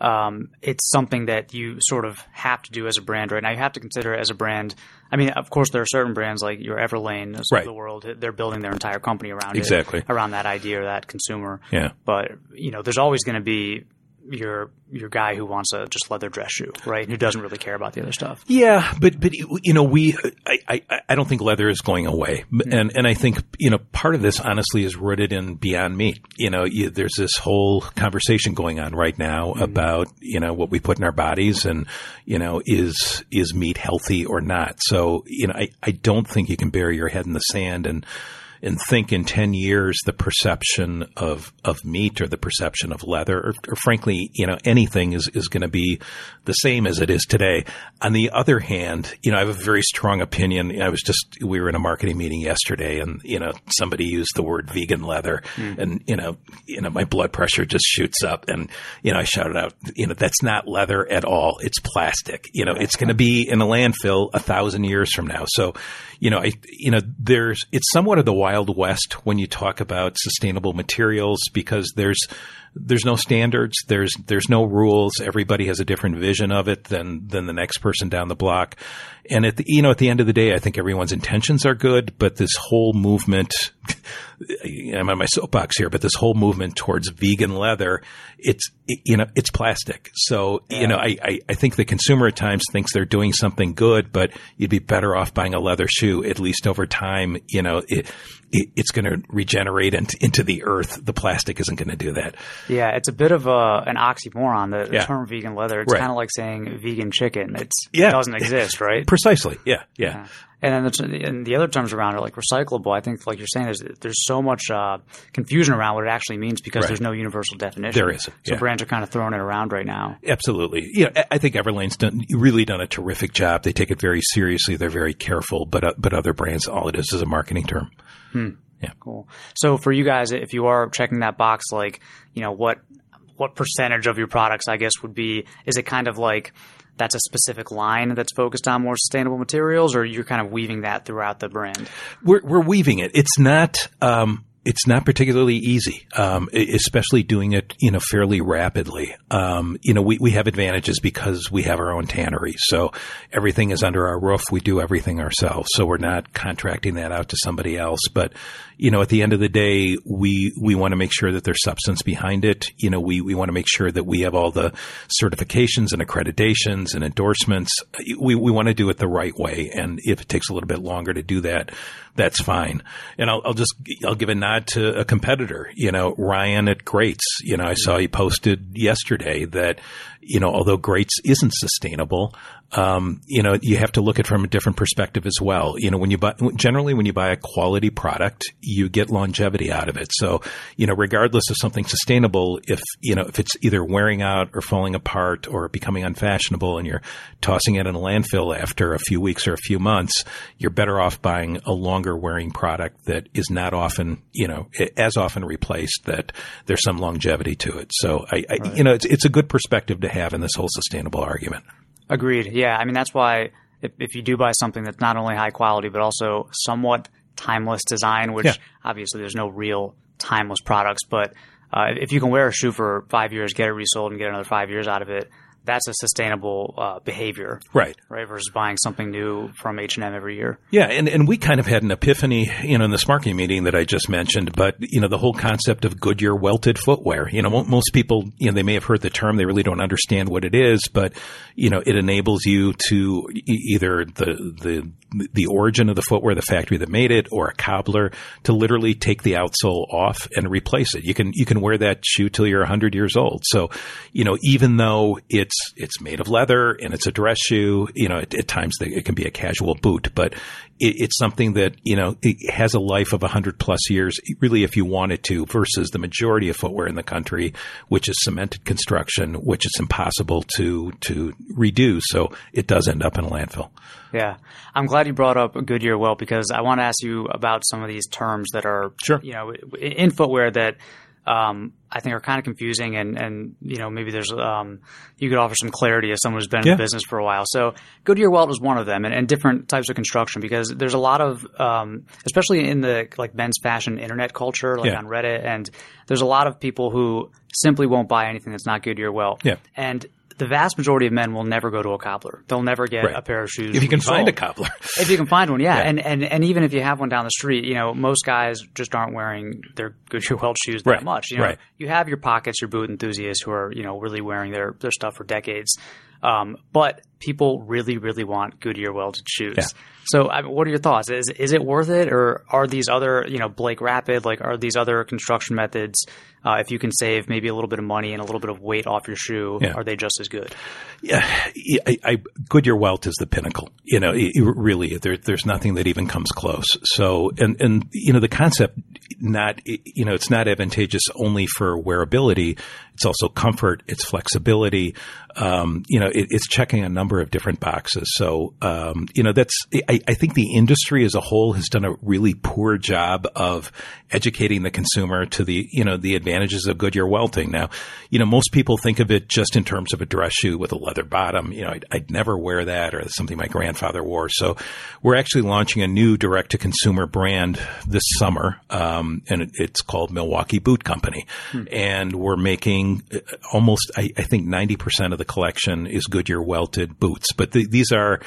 [0.00, 3.50] um, it's something that you sort of have to do as a brand right now.
[3.50, 4.74] You have to consider it as a brand.
[5.12, 7.60] I mean, of course, there are certain brands like your Everlane right.
[7.60, 8.06] of the world.
[8.18, 10.00] They're building their entire company around exactly.
[10.00, 11.60] it, around that idea or that consumer.
[11.70, 11.92] Yeah.
[12.04, 13.84] But you know, there's always going to be
[14.28, 17.08] your your guy who wants a just leather dress shoe, right?
[17.08, 18.44] Who doesn't really care about the other stuff.
[18.46, 22.44] Yeah, but but you know, we I I, I don't think leather is going away,
[22.52, 22.72] mm-hmm.
[22.72, 26.20] and and I think you know part of this honestly is rooted in Beyond Meat.
[26.36, 29.62] You know, you, there's this whole conversation going on right now mm-hmm.
[29.62, 31.86] about you know what we put in our bodies, and
[32.24, 34.78] you know is is meat healthy or not.
[34.80, 37.86] So you know, I I don't think you can bury your head in the sand
[37.86, 38.04] and
[38.62, 43.38] and think in 10 years the perception of, of meat or the perception of leather
[43.38, 46.00] or, or frankly, you know, anything is, is going to be
[46.44, 47.64] the same as it is today.
[48.02, 50.80] On the other hand, you know, I have a very strong opinion.
[50.80, 54.32] I was just, we were in a marketing meeting yesterday and, you know, somebody used
[54.34, 55.78] the word vegan leather mm.
[55.78, 58.70] and, you know, you know, my blood pressure just shoots up and,
[59.02, 61.58] you know, I shouted out, you know, that's not leather at all.
[61.60, 62.48] It's plastic.
[62.52, 65.44] You know, it's going to be in a landfill a thousand years from now.
[65.46, 65.74] So,
[66.18, 69.80] you know, I, you know, there's, it's somewhat of the wild west when you talk
[69.80, 72.18] about sustainable materials because there's,
[72.74, 73.76] there's no standards.
[73.88, 75.20] There's there's no rules.
[75.20, 78.76] Everybody has a different vision of it than than the next person down the block.
[79.28, 81.66] And at the you know at the end of the day, I think everyone's intentions
[81.66, 83.52] are good, but this whole movement.
[84.94, 88.02] I'm on my soapbox here, but this whole movement towards vegan leather,
[88.38, 90.10] it's you know it's plastic.
[90.14, 90.80] So yeah.
[90.80, 94.12] you know I, I I think the consumer at times thinks they're doing something good,
[94.12, 97.36] but you'd be better off buying a leather shoe at least over time.
[97.48, 98.10] You know it
[98.52, 101.04] it's going to regenerate into the earth.
[101.04, 102.36] The plastic isn't going to do that.
[102.68, 104.70] Yeah, it's a bit of a, an oxymoron.
[104.70, 105.04] The, yeah.
[105.04, 105.80] term vegan leather.
[105.80, 106.00] It's right.
[106.00, 107.56] kind of like saying vegan chicken.
[107.56, 108.08] It's, yeah.
[108.08, 109.06] It doesn't exist, right?
[109.06, 109.58] Precisely.
[109.64, 110.08] Yeah, yeah.
[110.08, 110.26] yeah.
[110.62, 113.46] And then the, and the other terms around it, like recyclable, I think, like you're
[113.46, 114.98] saying, there's there's so much uh,
[115.32, 116.88] confusion around what it actually means because right.
[116.88, 117.98] there's no universal definition.
[117.98, 118.34] There isn't.
[118.44, 120.18] So brands are kind of throwing it around right now.
[120.26, 120.90] Absolutely.
[120.92, 123.62] Yeah, I think Everlane's done really done a terrific job.
[123.62, 124.76] They take it very seriously.
[124.76, 125.64] They're very careful.
[125.64, 127.90] But uh, but other brands, all it is is a marketing term.
[128.32, 128.50] Hmm.
[128.82, 128.92] Yeah.
[128.98, 129.28] Cool.
[129.54, 132.00] So for you guys, if you are checking that box, like,
[132.34, 132.78] you know, what,
[133.36, 136.52] what percentage of your products, I guess, would be, is it kind of like,
[136.96, 140.82] that's a specific line that's focused on more sustainable materials, or you're kind of weaving
[140.82, 141.88] that throughout the brand?
[142.22, 143.12] We're, we're weaving it.
[143.14, 149.14] It's not, um, it's not particularly easy, um, especially doing it, you know, fairly rapidly.
[149.30, 152.54] Um, you know, we, we have advantages because we have our own tannery.
[152.58, 152.92] So
[153.32, 154.42] everything is under our roof.
[154.52, 155.68] We do everything ourselves.
[155.72, 158.00] So we're not contracting that out to somebody else.
[158.12, 158.34] But,
[158.80, 161.44] you know, at the end of the day, we, we want to make sure that
[161.44, 162.70] there's substance behind it.
[162.78, 164.72] You know, we, we want to make sure that we have all the
[165.22, 167.76] certifications and accreditations and endorsements.
[168.18, 169.70] We, we want to do it the right way.
[169.74, 171.72] And if it takes a little bit longer to do that,
[172.16, 172.82] that's fine.
[173.18, 173.74] And I'll, I'll just,
[174.06, 177.40] I'll give a nod to a competitor, you know, Ryan at Greats.
[177.42, 179.78] You know, I saw he posted yesterday that,
[180.20, 182.34] you know, although Greats isn't sustainable,
[182.72, 185.74] um, you know, you have to look at it from a different perspective as well.
[185.76, 189.72] You know, when you buy, generally when you buy a quality product, you get longevity
[189.72, 190.08] out of it.
[190.12, 190.42] So,
[190.76, 194.60] you know, regardless of something sustainable, if, you know, if it's either wearing out or
[194.60, 197.02] falling apart or becoming unfashionable and you're
[197.40, 200.24] tossing it in a landfill after a few weeks or a few months,
[200.58, 205.16] you're better off buying a longer wearing product that is not often, you know, as
[205.16, 206.32] often replaced that
[206.66, 207.90] there's some longevity to it.
[207.94, 208.76] So I, I right.
[208.76, 211.64] you know, it's, it's a good perspective to have in this whole sustainable argument.
[212.10, 212.52] Agreed.
[212.52, 212.76] Yeah.
[212.76, 215.88] I mean, that's why if, if you do buy something that's not only high quality,
[215.88, 218.54] but also somewhat timeless design, which yeah.
[218.84, 221.32] obviously there's no real timeless products, but
[221.72, 224.28] uh, if you can wear a shoe for five years, get it resold, and get
[224.28, 225.30] another five years out of it,
[225.64, 227.96] that's a sustainable uh, behavior, right?
[228.08, 230.58] Right, versus buying something new from H and M every year.
[230.70, 233.64] Yeah, and and we kind of had an epiphany, you know, in this marketing meeting
[233.64, 234.52] that I just mentioned.
[234.54, 237.28] But you know, the whole concept of Goodyear welted footwear.
[237.30, 239.80] You know, most people, you know, they may have heard the term, they really don't
[239.80, 241.12] understand what it is, but
[241.54, 244.90] you know, it enables you to either the the
[245.32, 248.12] the origin of the footwear, the factory that made it, or a cobbler
[248.44, 251.04] to literally take the outsole off and replace it.
[251.04, 253.42] You can you can wear that shoe till you're 100 years old.
[253.46, 253.70] So,
[254.12, 255.18] you know, even though
[255.50, 258.76] it's it's made of leather and it's a dress shoe, you know, at, at times
[258.80, 260.34] it can be a casual boot, but
[260.78, 264.62] it, it's something that you know it has a life of 100 plus years, really,
[264.62, 267.52] if you wanted to, versus the majority of footwear in the country,
[267.88, 272.00] which is cemented construction, which it's impossible to to redo.
[272.02, 273.70] So it does end up in a landfill.
[274.12, 274.36] Yeah,
[274.74, 277.82] I'm glad you brought up Goodyear well because I want to ask you about some
[277.82, 279.20] of these terms that are, sure.
[279.22, 280.76] you know, in footwear that
[281.26, 284.80] um, I think are kind of confusing, and and you know maybe there's um,
[285.18, 286.72] you could offer some clarity as someone who's been yeah.
[286.72, 287.44] in the business for a while.
[287.46, 290.94] So Goodyear welt is one of them, and, and different types of construction because there's
[290.94, 294.98] a lot of um, especially in the like men's fashion internet culture, like yeah.
[294.98, 295.70] on Reddit, and
[296.06, 299.42] there's a lot of people who simply won't buy anything that's not Goodyear welt.
[299.44, 299.56] Yeah.
[299.76, 300.06] And
[300.40, 302.42] the vast majority of men will never go to a cobbler.
[302.48, 303.14] They'll never get right.
[303.14, 303.76] a pair of shoes.
[303.76, 304.68] If you can find a cobbler.
[304.98, 305.76] if you can find one, yeah.
[305.76, 305.82] yeah.
[305.82, 308.62] And, and and even if you have one down the street, you know, most guys
[308.74, 311.02] just aren't wearing their Goodyear welt shoes that right.
[311.02, 311.30] much.
[311.30, 311.58] You know, right.
[311.76, 314.90] you have your pockets, your boot enthusiasts who are, you know, really wearing their, their
[314.90, 315.76] stuff for decades.
[316.22, 319.54] Um, but people really, really want Goodyear welted shoes.
[319.56, 319.66] Yeah.
[320.04, 321.08] So, I mean, what are your thoughts?
[321.10, 324.56] Is is it worth it, or are these other, you know, Blake Rapid, like, are
[324.56, 326.04] these other construction methods?
[326.44, 328.48] Uh, if you can save maybe a little bit of money and a little bit
[328.48, 329.74] of weight off your shoe, Yeah.
[329.74, 330.54] are they just as good?
[331.02, 331.22] Yeah,
[331.86, 333.68] I, I, Goodyear Welt is the pinnacle.
[333.84, 336.64] You know, it, it really, there, there's nothing that even comes close.
[336.84, 338.78] So, and and you know, the concept,
[339.20, 342.58] not you know, it's not advantageous only for wearability.
[342.94, 343.82] It's also comfort.
[343.86, 344.94] It's flexibility.
[345.36, 348.12] Um, you know, it, it's checking a number of different boxes.
[348.14, 349.54] So, um, you know, that's
[349.88, 353.72] I, I think the industry as a whole has done a really poor job of
[354.12, 357.50] educating the consumer to the you know the advantages of Goodyear welting.
[357.50, 357.70] Now,
[358.10, 360.72] you know, most people think of it just in terms of a dress shoe with
[360.72, 361.52] a leather bottom.
[361.52, 364.28] You know, I'd, I'd never wear that, or something my grandfather wore.
[364.28, 364.56] So,
[365.02, 369.80] we're actually launching a new direct to consumer brand this summer, um, and it, it's
[369.80, 371.26] called Milwaukee Boot Company,
[371.72, 373.18] and we're making uh,
[373.52, 377.66] almost I, I think ninety percent of the collection is Goodyear welted boots, but the,
[377.66, 378.20] these are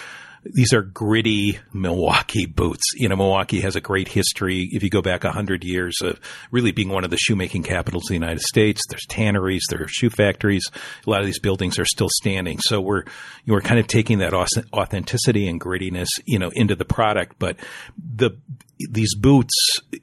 [0.45, 2.83] these are gritty Milwaukee boots.
[2.95, 4.67] You know, Milwaukee has a great history.
[4.71, 6.19] If you go back hundred years of
[6.51, 9.87] really being one of the shoemaking capitals of the United States, there's tanneries, there are
[9.87, 10.65] shoe factories.
[11.05, 12.59] A lot of these buildings are still standing.
[12.59, 13.03] So we're,
[13.45, 17.37] you we're kind of taking that authenticity and grittiness, you know, into the product.
[17.39, 17.57] But
[17.97, 18.31] the,
[18.89, 19.53] these boots,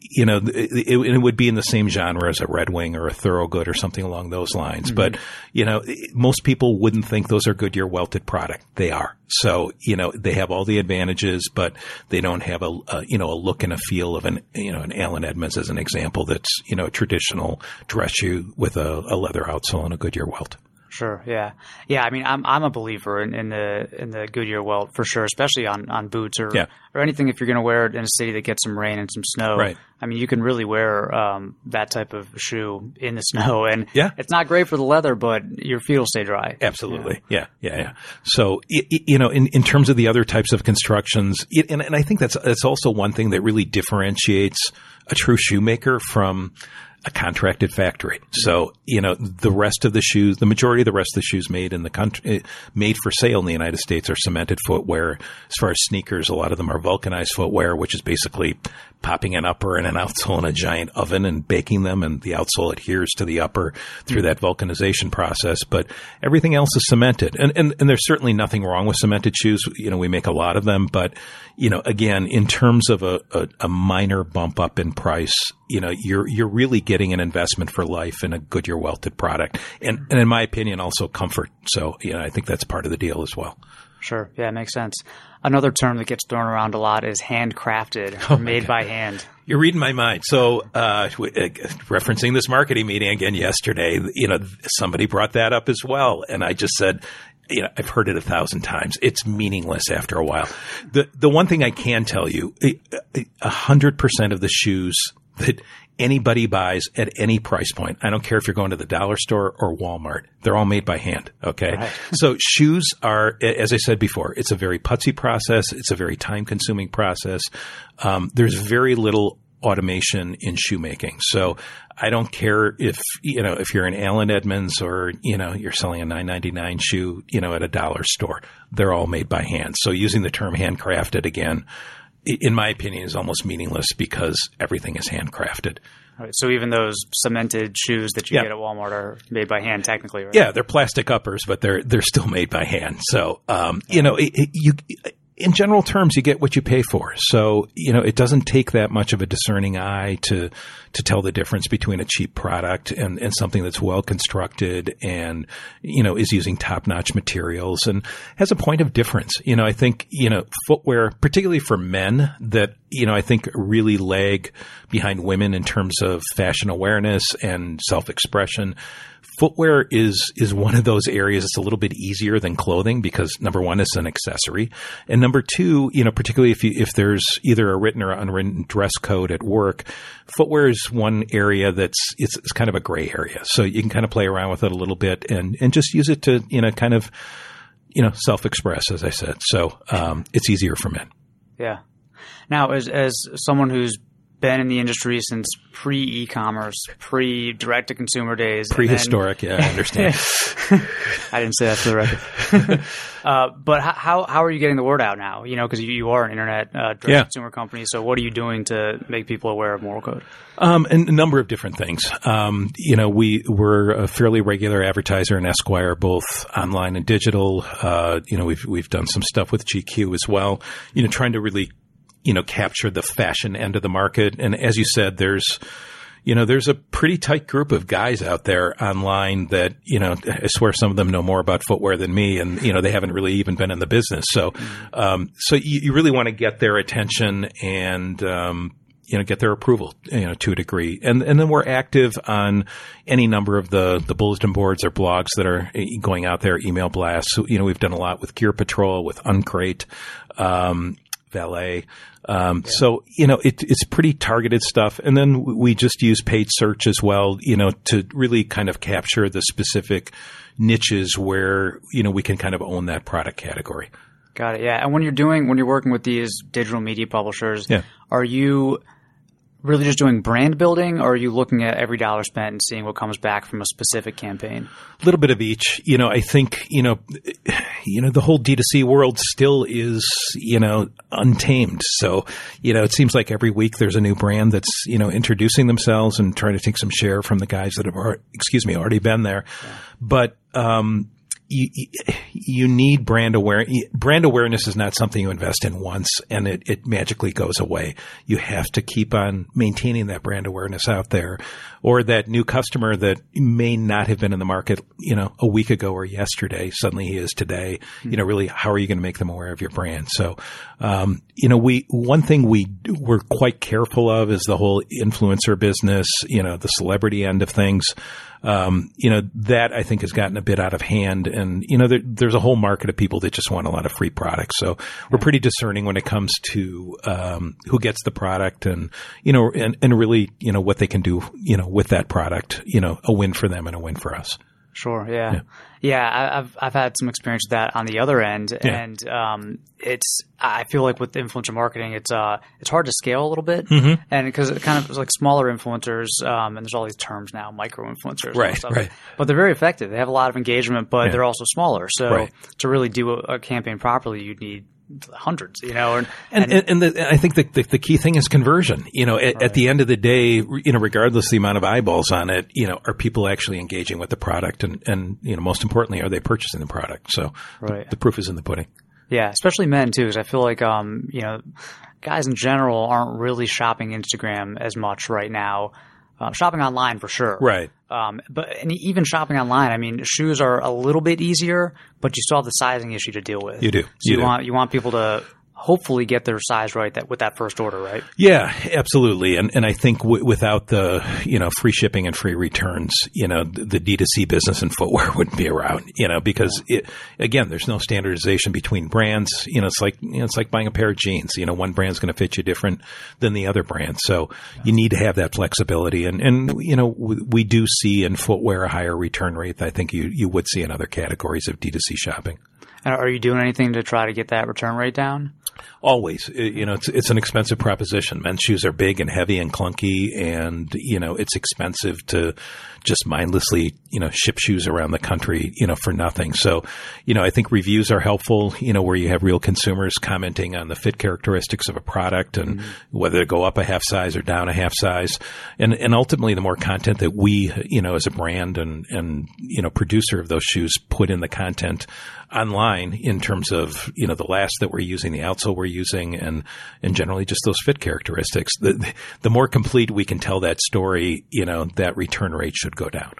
[0.01, 2.97] you know, it, it, it would be in the same genre as a Red Wing
[2.97, 4.89] or a Thorogood or something along those lines.
[4.89, 4.97] Mm-hmm.
[4.97, 5.17] But,
[5.53, 8.65] you know, most people wouldn't think those are Goodyear welted product.
[8.75, 9.17] They are.
[9.29, 11.75] So, you know, they have all the advantages, but
[12.09, 14.73] they don't have a, a, you know, a look and a feel of an, you
[14.73, 18.77] know, an Allen Edmonds as an example that's, you know, a traditional dress shoe with
[18.77, 20.57] a, a leather outsole and a Goodyear welt.
[20.91, 21.23] Sure.
[21.27, 21.53] Yeah.
[21.89, 22.03] Yeah.
[22.03, 25.25] I mean, I'm I'm a believer in, in the in the Goodyear welt for sure,
[25.25, 26.67] especially on, on boots or Yeah.
[26.95, 27.29] or anything.
[27.29, 29.23] If you're going to wear it in a city that gets some rain and some
[29.25, 29.77] snow, Right.
[30.03, 33.87] I mean, you can really wear um, that type of shoe in the snow, and
[33.93, 34.11] Yeah.
[34.19, 36.57] it's not great for the leather, but your feet will stay dry.
[36.61, 37.21] Absolutely.
[37.29, 37.47] Yeah.
[37.61, 37.77] Yeah.
[37.79, 37.93] Yeah.
[38.25, 41.71] So, i- i- you know, in, in terms of the other types of constructions, it,
[41.71, 44.59] and, and I think that's, that's also one thing that really differentiates
[45.07, 46.53] a true shoemaker from
[47.05, 48.21] a contracted factory.
[48.33, 51.27] So, you know, the rest of the shoes, the majority of the rest of the
[51.27, 52.41] shoes made in the country, eh,
[52.75, 55.13] made for sale in the United States are cemented footwear.
[55.13, 58.59] As far as sneakers, a lot of them are vulcanized footwear, which is basically
[59.03, 62.33] popping an upper and an outsole in a giant oven and baking them, and the
[62.33, 63.73] outsole adheres to the upper
[64.05, 65.65] through that vulcanization process.
[65.65, 65.87] But
[66.23, 69.63] everything else is cemented, and and, and there's certainly nothing wrong with cemented shoes.
[69.77, 71.15] You know, we make a lot of them, but
[71.57, 75.35] you know, again, in terms of a, a, a minor bump up in price,
[75.69, 79.59] you know, you're you're really getting an investment for life in a Goodyear welted product,
[79.81, 81.51] and and in my opinion, also comfort.
[81.67, 83.59] So, you know, I think that's part of the deal as well.
[84.01, 84.31] Sure.
[84.37, 84.95] Yeah, it makes sense.
[85.43, 89.25] Another term that gets thrown around a lot is handcrafted or made by hand.
[89.47, 90.23] You're reading my mind.
[90.25, 91.09] So, uh, uh,
[91.89, 94.39] referencing this marketing meeting again yesterday, you know,
[94.79, 97.05] somebody brought that up as well, and I just said,
[97.49, 98.97] you know, I've heard it a thousand times.
[99.03, 100.49] It's meaningless after a while.
[100.93, 102.55] The the one thing I can tell you,
[103.43, 104.97] a hundred percent of the shoes
[105.39, 105.61] that
[106.01, 109.17] anybody buys at any price point, I don't care if you're going to the dollar
[109.17, 111.31] store or Walmart, they're all made by hand.
[111.45, 111.93] Okay, Right.
[112.13, 115.73] so shoes are, as I said before, it's a very putsy process.
[115.73, 117.43] It's a very time consuming process.
[118.01, 121.19] Um, there's very little automation in shoemaking.
[121.21, 121.59] So
[121.97, 125.71] I don't care if, you know, if you're an Allen Edmonds or, you know, you're
[125.73, 128.41] selling a 999 shoe, you know, at a dollar store.
[128.73, 129.75] They're all made by hand.
[129.81, 131.67] So using the term handcrafted again,
[132.25, 135.79] in my opinion, is almost meaningless because everything is handcrafted.
[136.19, 136.31] Right.
[136.35, 138.43] So even those cemented shoes that you Yeah.
[138.43, 140.35] get at Walmart are made by hand, technically, right?
[140.35, 142.99] Yeah, they're plastic uppers, but they're they're still made by hand.
[143.01, 144.73] So, um, you know, it, it, you
[145.41, 147.15] in general terms, you get what you pay for.
[147.17, 150.51] So, you know, it doesn't take that much of a discerning eye to
[150.93, 155.47] to tell the difference between a cheap product and, and something that's well constructed and
[155.83, 158.05] you know is using top notch materials and
[158.37, 159.33] has a point of difference.
[159.45, 163.49] You know, I think you know footwear, particularly for men, that you know I think
[163.55, 164.53] really lag
[164.91, 168.77] behind women in terms of fashion awareness and self expression
[169.41, 173.39] footwear is is one of those areas that's a little bit easier than clothing because
[173.41, 174.71] number one it's an accessory.
[175.09, 178.67] And number two you know particularly if you if there's either a written or unwritten
[178.69, 179.85] dress code at work
[180.37, 183.41] footwear is one area that's it's, it's kind of a gray area.
[183.45, 185.95] So you can kind of play around with it a little bit and and just
[185.95, 187.11] use it to you know kind of
[187.89, 189.37] you know self express as i said.
[189.41, 191.09] So um, it's easier for men.
[191.59, 191.79] Yeah.
[192.51, 193.97] Now, as as someone who's
[194.41, 199.43] been in the industry since pre e-commerce, pre direct to consumer days, and then- Prehistoric,
[199.43, 200.15] yeah, I understand.
[201.33, 202.81] I didn't say that for the record.
[203.25, 205.45] uh, but how, how how are you getting the word out now?
[205.45, 207.23] You know, because you, are an internet uh, direct Yeah.
[207.23, 207.85] consumer company.
[207.87, 210.23] So what are you doing to make people aware of Moral Code?
[210.59, 212.03] Um, and a number of different things.
[212.25, 216.25] Um, you know, we we're a fairly regular advertiser in Esquire, both
[216.57, 217.65] online and digital.
[217.83, 220.61] Uh, you know, we've we've done some stuff with GQ as well.
[220.95, 221.71] You know, trying to really,
[222.23, 224.37] you know, capture the fashion end of the market.
[224.39, 225.59] And as you said, there's
[226.25, 230.15] you know, there's a pretty tight group of guys out there online that, you know,
[230.27, 232.91] I swear some of them know more about footwear than me and, you know, they
[232.91, 234.27] haven't really even been in the business.
[234.31, 234.53] So,
[234.93, 239.41] um, so you, you really want to get their attention and, um, you know, get
[239.41, 241.01] their approval, you know, to a degree.
[241.03, 242.67] And, and then we're active on
[243.09, 246.59] any number of the, the bulletin boards or blogs that are eh, going out there,
[246.65, 247.37] email blasts.
[247.49, 249.87] You know, we've done a lot with Gear Patrol, with Uncrate,
[250.39, 250.97] um,
[251.31, 251.85] Valet.
[252.29, 256.49] Um, So you know it, it's pretty targeted stuff, and then we just use paid
[256.51, 257.39] search as well.
[257.41, 260.13] You know to really kind of capture the specific
[260.59, 263.91] niches where you know we can kind of own that product category.
[264.35, 264.63] Got it.
[264.63, 264.83] Yeah.
[264.83, 267.83] And when you're doing when you're working with these digital media publishers, Yeah.
[268.11, 268.79] are you
[269.63, 272.85] really just doing brand building, or are you looking at every dollar spent and seeing
[272.85, 274.69] what comes back from a specific campaign?
[275.01, 275.81] A little bit of each.
[275.85, 276.99] You know, I think you know,
[277.85, 281.81] you know, the whole D2C world still is you know untamed.
[281.85, 282.27] So
[282.63, 285.67] you know, it seems like every week there's a new brand that's you know introducing
[285.67, 287.95] themselves and trying to take some share from the guys that have,
[288.35, 289.45] excuse me, already been there.
[290.01, 291.11] But um,
[291.51, 291.69] you,
[292.33, 293.67] you- need brand aware.
[293.93, 297.97] Brand awareness is not something you invest in once and it, it magically goes away.
[298.25, 301.39] You have to keep on maintaining that brand awareness out there
[301.83, 305.47] or that new customer that may not have been in the market, you know, a
[305.47, 306.71] week ago or yesterday.
[306.71, 307.81] Suddenly he is today.
[308.03, 310.09] You know, really, how are you going to make them aware of your brand?
[310.11, 310.37] So,
[310.79, 315.59] um, you know, we, one thing we, we're quite careful of is the whole influencer
[315.59, 317.95] business, you know, the celebrity end of things
[318.43, 321.27] um, you know, that I think has gotten a bit out of hand.
[321.27, 323.85] And, you know, there, there's a whole market of people that just want a lot
[323.85, 324.59] of free products.
[324.59, 324.79] So
[325.11, 328.91] we're pretty discerning when it comes to, um, who gets the product and,
[329.23, 332.09] you know, and, and really, you know, what they can do, you know, with that
[332.09, 334.39] product, you know, a win for them and a win for us.
[334.73, 335.05] Sure.
[335.11, 335.41] Yeah.
[335.81, 336.09] Yeah.
[336.09, 338.83] I, I've I've had some experience with that on the other end, Yeah.
[338.83, 343.27] and um, it's I feel like with influencer marketing, it's uh it's hard to scale
[343.27, 344.01] a little bit, Mm-hmm.
[344.13, 347.51] and because it kind of like smaller influencers, um, and there's all these terms now,
[347.51, 348.77] micro influencers, Right, stuff.
[348.77, 348.91] right.
[349.19, 349.91] But they're very effective.
[349.91, 351.13] They have a lot of engagement, but Yeah.
[351.13, 351.89] they're also smaller.
[351.91, 352.31] So Right.
[352.59, 354.67] to really do a, a campaign properly, you'd need
[355.13, 358.17] hundreds, you know, and, And, and, and, the, I think the, the, the key thing
[358.17, 358.87] is conversion.
[358.93, 361.59] You know, at, at the end of the day, you know, regardless of the amount
[361.59, 364.65] of eyeballs on it, you know, are people actually engaging with the product?
[364.65, 367.13] And, and you know, most importantly, are they purchasing the product?
[367.13, 367.89] So Right.
[367.89, 368.67] the proof is in the pudding.
[369.09, 371.41] Yeah, especially men too, because I feel like um, you know,
[372.01, 375.73] guys in general aren't really shopping Instagram as much right now.
[376.21, 377.71] Uh, shopping online for sure, Right.
[377.91, 382.15] Um, but and even shopping online, I mean, shoes are a little bit easier, but
[382.17, 383.63] you still have the sizing issue to deal with.
[383.63, 383.83] You do.
[383.83, 384.23] So You you, do.
[384.23, 385.25] want you want people to
[385.61, 388.03] hopefully get their size right that with that first order, right?
[388.17, 389.37] Yeah, absolutely.
[389.37, 393.29] And and I think w- without the you know free shipping and free returns, you
[393.29, 395.93] know the, the D2C business and footwear wouldn't be around.
[395.97, 396.87] You know because it,
[397.19, 399.45] again, there's no standardization between brands.
[399.47, 401.37] You know, it's like you know, it's like buying a pair of jeans.
[401.37, 402.81] You know, one brand's going to fit you different
[403.19, 403.99] than the other brand.
[404.01, 404.31] So
[404.65, 406.07] you need to have that flexibility.
[406.07, 409.59] And and you know we, we do see in footwear a higher return rate.
[409.59, 412.39] than I think you you would see in other categories of D2C shopping.
[412.85, 415.33] And are you doing anything to try to get that return rate down?
[415.83, 418.21] Always, you know, it's it's an expensive proposition.
[418.23, 422.35] Men's shoes are big and heavy and clunky, and you know, it's expensive to
[422.85, 426.33] just mindlessly, you know, ship shoes around the country, you know, for nothing.
[426.33, 426.65] So,
[427.05, 428.55] you know, I think reviews are helpful.
[428.61, 432.37] You know, where you have real consumers commenting on the fit characteristics of a product
[432.37, 432.99] and mm-hmm.
[432.99, 435.19] whether to go up a half size or down a half size,
[435.59, 439.29] and and ultimately, the more content that we, you know, as a brand and and
[439.39, 441.87] you know, producer of those shoes put in the content
[442.33, 446.15] online in terms of you know the last that we're using, the outsole we're using,
[446.15, 446.45] and
[446.83, 448.53] and generally just those fit characteristics.
[448.61, 452.77] The the more complete we can tell that story, you know, that return rate should
[452.77, 453.13] go down.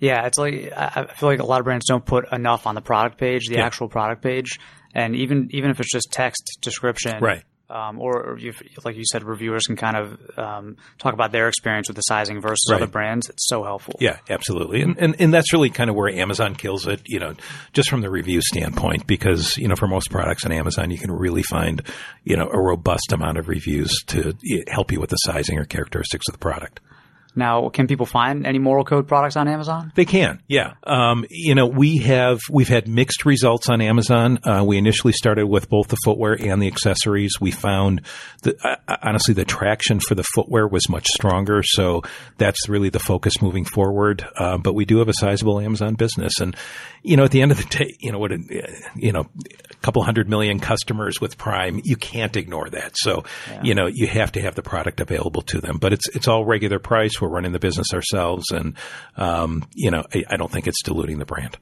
[0.00, 2.82] Yeah, it's like I feel like a lot of brands don't put enough on the
[2.82, 3.64] product page, the Yeah.
[3.66, 4.58] actual product page,
[4.94, 7.44] and even even if it's just text description, Right.
[7.70, 8.38] Um, or
[8.84, 12.40] like you said, reviewers can kind of um, talk about their experience with the sizing
[12.42, 12.82] versus Right.
[12.82, 13.28] other brands.
[13.30, 13.94] It's so helpful.
[14.00, 14.82] Yeah, absolutely.
[14.82, 17.34] And, and and that's really kind of where Amazon kills it, you know,
[17.72, 21.10] just from the review standpoint, because, you know, for most products on Amazon, you can
[21.10, 21.80] really find,
[22.22, 25.64] you know, a robust amount of reviews to eh, help you with the sizing or
[25.64, 26.80] characteristics of the product.
[27.36, 29.92] Now, can people find any moral code products on Amazon?
[29.94, 30.74] They can, yeah.
[30.84, 34.38] Um, you know, we have we've had mixed results on Amazon.
[34.44, 37.32] Uh, we initially started with both the footwear and the accessories.
[37.40, 38.02] We found
[38.42, 42.02] that uh, honestly the traction for the footwear was much stronger, so
[42.38, 44.26] that's really the focus moving forward.
[44.36, 46.56] Uh, but we do have a sizable Amazon business, and
[47.04, 48.32] you know, at the end of the day, you know what,
[48.96, 49.26] you know,
[49.70, 52.92] a couple hundred million customers with Prime, you can't ignore that.
[52.96, 53.62] So, yeah.
[53.62, 55.76] you know, you have to have the product available to them.
[55.76, 58.76] But it's it's all regular price we're running the business ourselves, and
[59.16, 61.56] um, you know, I, I, don't think it's diluting the brand.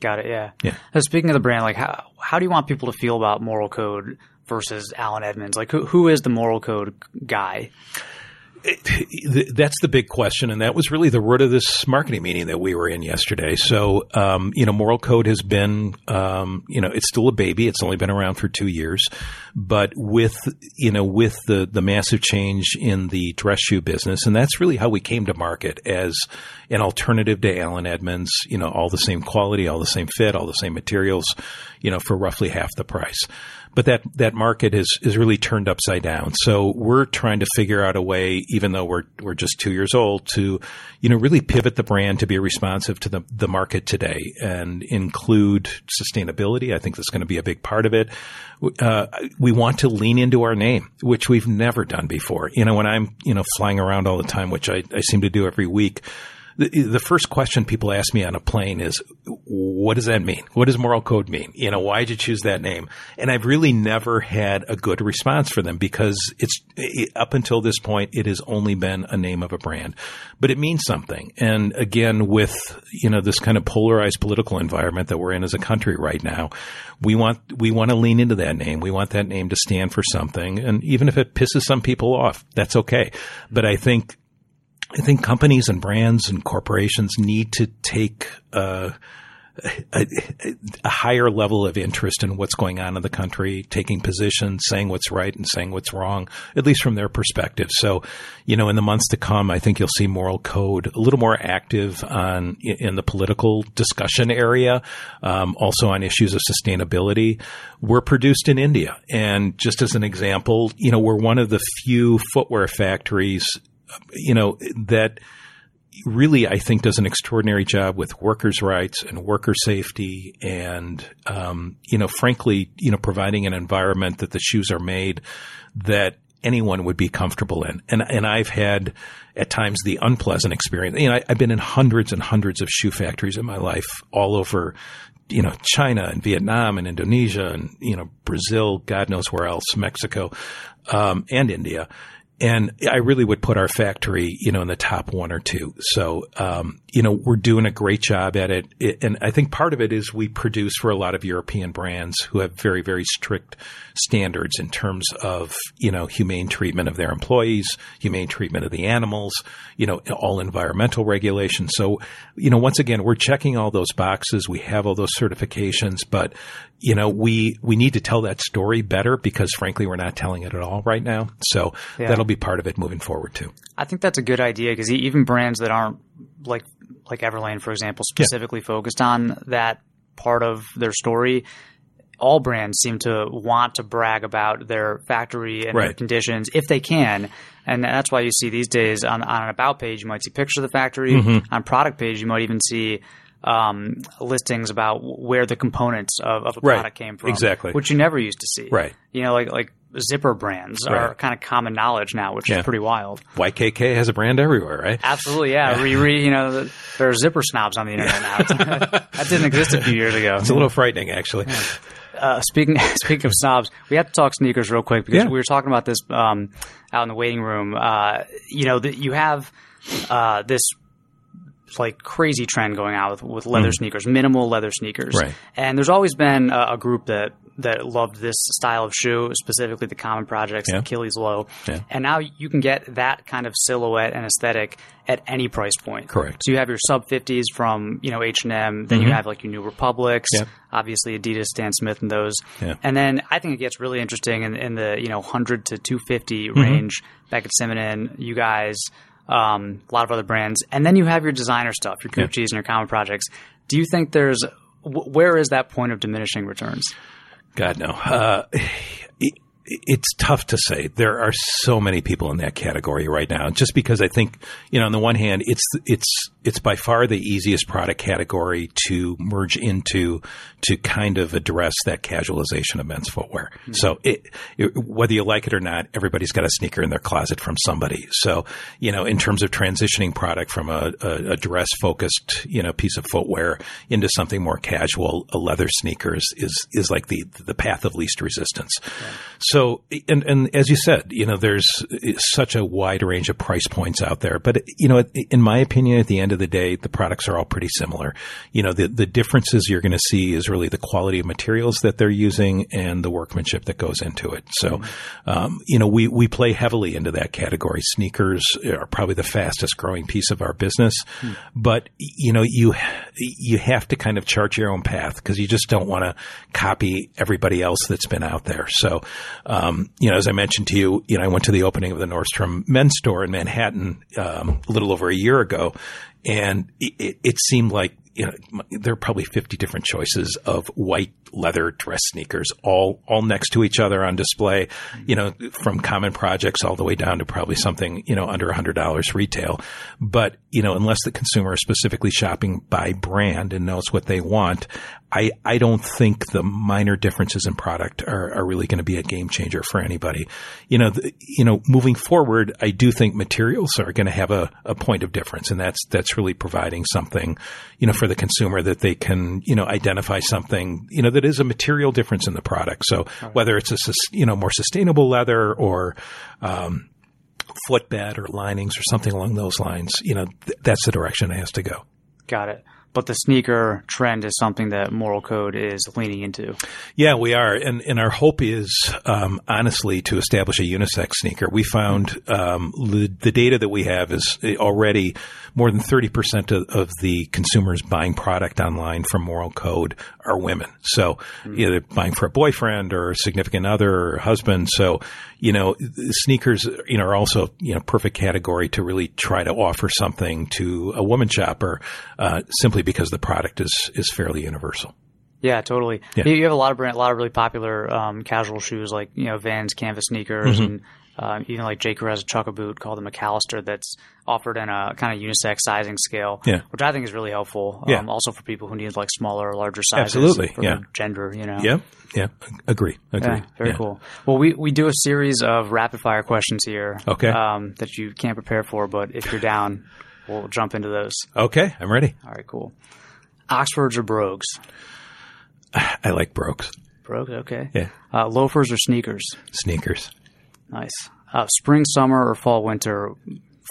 [0.00, 0.26] Got it.
[0.26, 0.50] Yeah.
[0.62, 0.74] Yeah.
[0.92, 3.40] So speaking of the brand, like how how do you want people to feel about
[3.40, 5.56] Moral Code versus Allen Edmonds?
[5.56, 7.70] Like who who is the Moral Code guy?
[9.52, 12.58] That's the big question, and that was really the root of this marketing meeting that
[12.58, 13.54] we were in yesterday.
[13.56, 17.68] So, um, you know, Moral Code has been, um, you know, it's still a baby.
[17.68, 19.04] It's only been around for two years,
[19.54, 20.36] but with
[20.76, 24.76] you know, with the the massive change in the dress shoe business, and that's really
[24.76, 26.16] how we came to market as
[26.70, 28.30] an alternative to Allen Edmonds.
[28.48, 31.24] You know, all the same quality, all the same fit, all the same materials,
[31.80, 33.20] you know, for roughly half the price
[33.76, 36.32] but that that market is is really turned upside down.
[36.34, 39.94] So we're trying to figure out a way, even though we're we're just two years
[39.94, 40.58] old, to
[41.02, 44.82] you know really pivot the brand to be responsive to the the market today and
[44.82, 45.68] include
[46.00, 46.74] sustainability.
[46.74, 48.08] I think that's going to be a big part of it.
[48.80, 49.06] Uh,
[49.38, 52.50] we want to lean into our name, which we've never done before.
[52.54, 55.20] You know, when I'm you know flying around all the time, which I, I seem
[55.20, 56.00] to do every week
[56.58, 59.02] the, the first question people ask me on a plane is,
[59.44, 60.44] what does that mean?
[60.54, 61.52] What does moral code mean?
[61.54, 62.88] You know, why did you choose that name?
[63.18, 67.60] And I've really never had a good response for them because it's it, up until
[67.60, 69.94] this point, it has only been a name of a brand,
[70.40, 71.32] but it means something.
[71.36, 72.54] And again, with,
[72.92, 76.22] you know, this kind of polarized political environment that we're in as a country right
[76.22, 76.50] now,
[77.00, 78.80] we want, we want to lean into that name.
[78.80, 80.58] We want that name to stand for something.
[80.58, 83.10] And even if it pisses some people off, that's okay.
[83.50, 84.16] But I think
[84.92, 88.90] I think companies and brands and corporations need to take uh,
[89.92, 90.06] a,
[90.84, 94.88] a, higher level of interest in what's going on in the country, taking positions, saying
[94.88, 97.68] what's right and saying what's wrong, at least from their perspective.
[97.70, 98.02] So,
[98.44, 101.18] you know, in the months to come, I think you'll see moral code a little
[101.18, 104.82] more active on in the political discussion area,
[105.22, 107.40] um, also on issues of sustainability.
[107.80, 111.60] We're produced in India, and just as an example, you know, we're one of the
[111.84, 113.46] few footwear factories
[114.12, 115.20] you know, that
[116.04, 121.76] really, I think, does an extraordinary job with workers' rights and worker safety, and um,
[121.86, 125.22] you know, frankly, you know, providing an environment that the shoes are made
[125.76, 127.82] that anyone would be comfortable in.
[127.88, 128.92] And and I've had
[129.34, 130.98] at times the unpleasant experience.
[131.00, 133.86] You know, I, have been in hundreds and hundreds of shoe factories in my life,
[134.12, 134.74] all over.
[135.28, 139.64] You know, China and Vietnam and Indonesia and, you know, Brazil, God knows where else,
[139.76, 140.30] Mexico,
[140.92, 141.88] um, and India
[142.40, 145.74] and I really would put our factory, you know, in the top one or two.
[145.78, 148.66] So, um, you know, we're doing a great job at it.
[148.78, 149.02] it.
[149.02, 152.20] And I think part of it is we produce for a lot of European brands
[152.28, 153.56] who have very, very strict
[153.98, 157.66] standards in terms of, you know, humane treatment of their employees,
[158.00, 159.32] humane treatment of the animals,
[159.78, 161.70] you know, all environmental regulations.
[161.74, 162.00] So,
[162.36, 164.46] you know, once again, we're checking all those boxes.
[164.46, 166.34] We have all those certifications, but,
[166.80, 170.42] you know, we, we need to tell that story better because frankly, we're not telling
[170.42, 171.28] it at all right now.
[171.46, 172.08] So yeah.
[172.08, 173.52] that'll be part of it moving forward too.
[173.76, 175.98] I think that's a good idea because even brands that aren't
[176.44, 176.64] like,
[177.10, 178.66] like Everlane, for example, specifically yeah.
[178.66, 179.80] focused on that
[180.16, 181.44] part of their story,
[182.18, 185.86] all brands seem to want to brag about their factory and right.
[185.86, 187.30] their conditions if they can.
[187.66, 190.30] And that's why you see these days on, on an about page, you might see
[190.30, 191.12] pictures of the factory.
[191.12, 191.52] Mm-hmm.
[191.52, 193.00] On product page, you might even see
[193.44, 196.74] um, listings about where the components of, of a right.
[196.74, 197.30] product came from.
[197.30, 197.72] Exactly.
[197.72, 198.68] Which you never used to see.
[198.70, 198.94] Right.
[199.12, 200.96] You know, like, like zipper brands right.
[200.96, 202.58] are kind of common knowledge now, which yeah.
[202.58, 203.20] is pretty wild.
[203.36, 205.00] YKK has a brand everywhere, right?
[205.02, 205.74] Absolutely, yeah.
[205.74, 206.68] Riri, you know,
[206.98, 208.38] there are zipper snobs on the internet now.
[209.12, 210.36] that didn't exist a few years ago.
[210.36, 211.46] It's a little frightening, actually.
[211.48, 211.62] Yeah.
[212.18, 215.28] Uh, speaking speaking of snobs, we have to talk sneakers real quick because yeah.
[215.28, 216.50] we were talking about this um,
[216.92, 217.74] out in the waiting room.
[217.74, 219.52] Uh, you know, that you have
[220.10, 220.62] uh, this
[221.78, 223.74] like crazy trend going on with, with leather mm.
[223.74, 225.14] sneakers, minimal leather sneakers.
[225.14, 225.34] Right.
[225.56, 229.86] And there's always been a, a, group that that loved this style of shoe, specifically
[229.86, 230.78] the Common Projects, yeah.
[230.78, 231.46] Achilles Low.
[231.66, 231.80] Yeah.
[231.90, 234.78] And now you can get that kind of silhouette and aesthetic
[235.08, 236.08] at any price point.
[236.08, 236.42] Correct.
[236.44, 239.06] So you have your sub 50s from, you know, H&M, then mm-hmm.
[239.06, 240.44] you have like your New Republics, yeah.
[240.72, 242.34] obviously Adidas, Stan Smith and those.
[242.60, 242.74] Yeah.
[242.82, 245.78] And then I think it gets really interesting in, in the, you know, 100 to
[245.78, 246.60] 250 mm-hmm.
[246.60, 247.02] range.
[247.30, 248.76] Beckett Simonin, you guys–
[249.28, 252.36] um, a lot of other brands, and then you have your designer stuff, your Gucci's
[252.36, 252.42] yeah.
[252.44, 253.26] and your common projects.
[253.68, 254.44] Do you think there's
[254.82, 256.94] where is that point of diminishing returns?
[257.56, 257.86] God no.
[257.86, 258.44] Uh,
[259.66, 260.88] it's tough to say.
[260.88, 263.50] There are so many people in that category right now.
[263.50, 264.38] Just because I think,
[264.70, 268.70] you know, on the one hand, it's it's it's by far the easiest product category
[268.86, 270.20] to merge into
[270.62, 273.50] to kind of address that casualization of men's footwear.
[273.62, 273.72] Mm-hmm.
[273.74, 274.26] So it,
[274.56, 277.56] it, whether you like it or not, everybody's got a sneaker in their closet from
[277.64, 278.06] somebody.
[278.10, 278.44] So
[278.78, 282.72] you know, in terms of transitioning product from a, a, a dress focused you know
[282.72, 283.58] piece of footwear
[283.90, 286.34] into something more casual, a leather sneaker is
[286.72, 288.72] is, like the the path of least resistance.
[288.80, 289.06] Yeah.
[289.38, 291.66] So and and as you said, you know, there's
[292.32, 295.98] such a wide range of price points out there, but you know, in my opinion,
[295.98, 298.14] at the end of the day, the products are all pretty similar.
[298.52, 301.78] You know, the the differences you're going to see is really the quality of materials
[301.82, 304.44] that they're using and the workmanship that goes into it.
[304.50, 305.30] So, mm-hmm.
[305.30, 307.80] um, you know, we, we play heavily into that category.
[307.82, 311.34] Sneakers are probably the fastest growing piece of our business, mm-hmm.
[311.54, 312.74] but you know, you,
[313.16, 316.14] you have to kind of chart your own path because you just don't want to
[316.52, 318.66] copy everybody else that's been out there.
[318.68, 319.02] So,
[319.44, 321.92] um, you know, as I mentioned to you, you know, I went to the opening
[321.92, 325.74] of the Nordstrom men's store in Manhattan, um, a little over a year ago
[326.26, 331.12] and it, it, seemed like you know, there are probably 50 different choices of white
[331.32, 334.68] leather dress sneakers, all, all next to each other on display,
[335.04, 338.48] you know, from common projects all the way down to probably something, you know, under
[338.48, 339.60] $100 retail.
[340.00, 344.22] But, you know, unless the consumer is specifically shopping by brand and knows what they
[344.22, 344.66] want,
[345.16, 348.98] I, I don't think the minor differences in product are, are really going to be
[348.98, 350.28] a game changer for anybody.
[350.68, 354.30] You know, the, you know, moving forward, I do think materials are going to have
[354.30, 357.38] a, a point of difference, and that's that's really providing something,
[357.78, 361.24] you know, for the consumer that they can, you know, identify something, you know, that
[361.24, 362.82] is a material difference in the product.
[362.84, 363.34] So right.
[363.34, 365.96] whether it's a you know more sustainable leather or
[366.42, 366.90] um,
[367.66, 371.38] footbed or linings or something along those lines, you know, th- that's the direction it
[371.38, 371.86] has to go.
[372.26, 372.64] Got it
[372.96, 376.56] but the sneaker trend is something that Moral Code is leaning into.
[376.94, 381.46] Yeah, we are, and and our hope is um, honestly to establish a unisex sneaker.
[381.52, 385.14] We found um, the, the, data that we have is already
[385.54, 389.94] more than thirty percent of, of, the consumers buying product online from Moral Code
[390.24, 390.70] are women.
[390.80, 391.60] So mm-hmm.
[391.60, 394.70] either buying for a boyfriend or a significant other or husband.
[394.70, 395.00] So
[395.38, 395.76] you know,
[396.10, 400.46] sneakers, you know, are also, you know, perfect category to really try to offer something
[400.46, 401.80] to a woman shopper,
[402.18, 404.94] uh, simply because the product is, is fairly universal.
[405.42, 406.00] Yeah, totally.
[406.14, 406.26] Yeah.
[406.26, 409.10] You have a lot of brand, a lot of really popular um, casual shoes like
[409.14, 410.64] you know Vans canvas sneakers mm-hmm.
[410.64, 410.80] and
[411.18, 411.94] um, even like J.
[411.94, 415.58] Crew has a Chukka boot called the Macalister that's offered in a kind of unisex
[415.60, 416.62] sizing scale, yeah.
[416.70, 417.84] which I think is really helpful.
[417.86, 418.00] Yeah.
[418.00, 420.16] Um, also for people who need like smaller or larger sizes.
[420.16, 420.54] Absolutely.
[420.62, 420.80] Yeah.
[420.92, 421.58] gender, you know.
[421.62, 421.78] Yeah.
[422.14, 422.28] Yeah.
[422.66, 422.98] Agree.
[423.12, 423.36] Agree.
[423.36, 423.76] Yeah, very yeah.
[423.76, 424.00] cool.
[424.26, 427.00] Well, we, we do a series of rapid fire questions here.
[427.08, 427.28] Okay.
[427.28, 429.86] Um, that you can't prepare for, but if you're down,
[430.28, 431.12] we'll jump into those.
[431.34, 431.74] Okay.
[431.80, 432.14] I'm ready.
[432.24, 432.46] All right.
[432.46, 432.72] Cool.
[433.48, 434.46] Oxfords or brogues?
[435.74, 436.70] I like brogues.
[437.04, 437.30] Brogues.
[437.30, 437.70] Okay.
[437.74, 437.88] Yeah.
[438.12, 439.24] Uh, loafers or sneakers?
[439.52, 440.10] Sneakers.
[440.68, 441.10] Nice.
[441.32, 443.12] Uh, spring, summer, or fall, winter?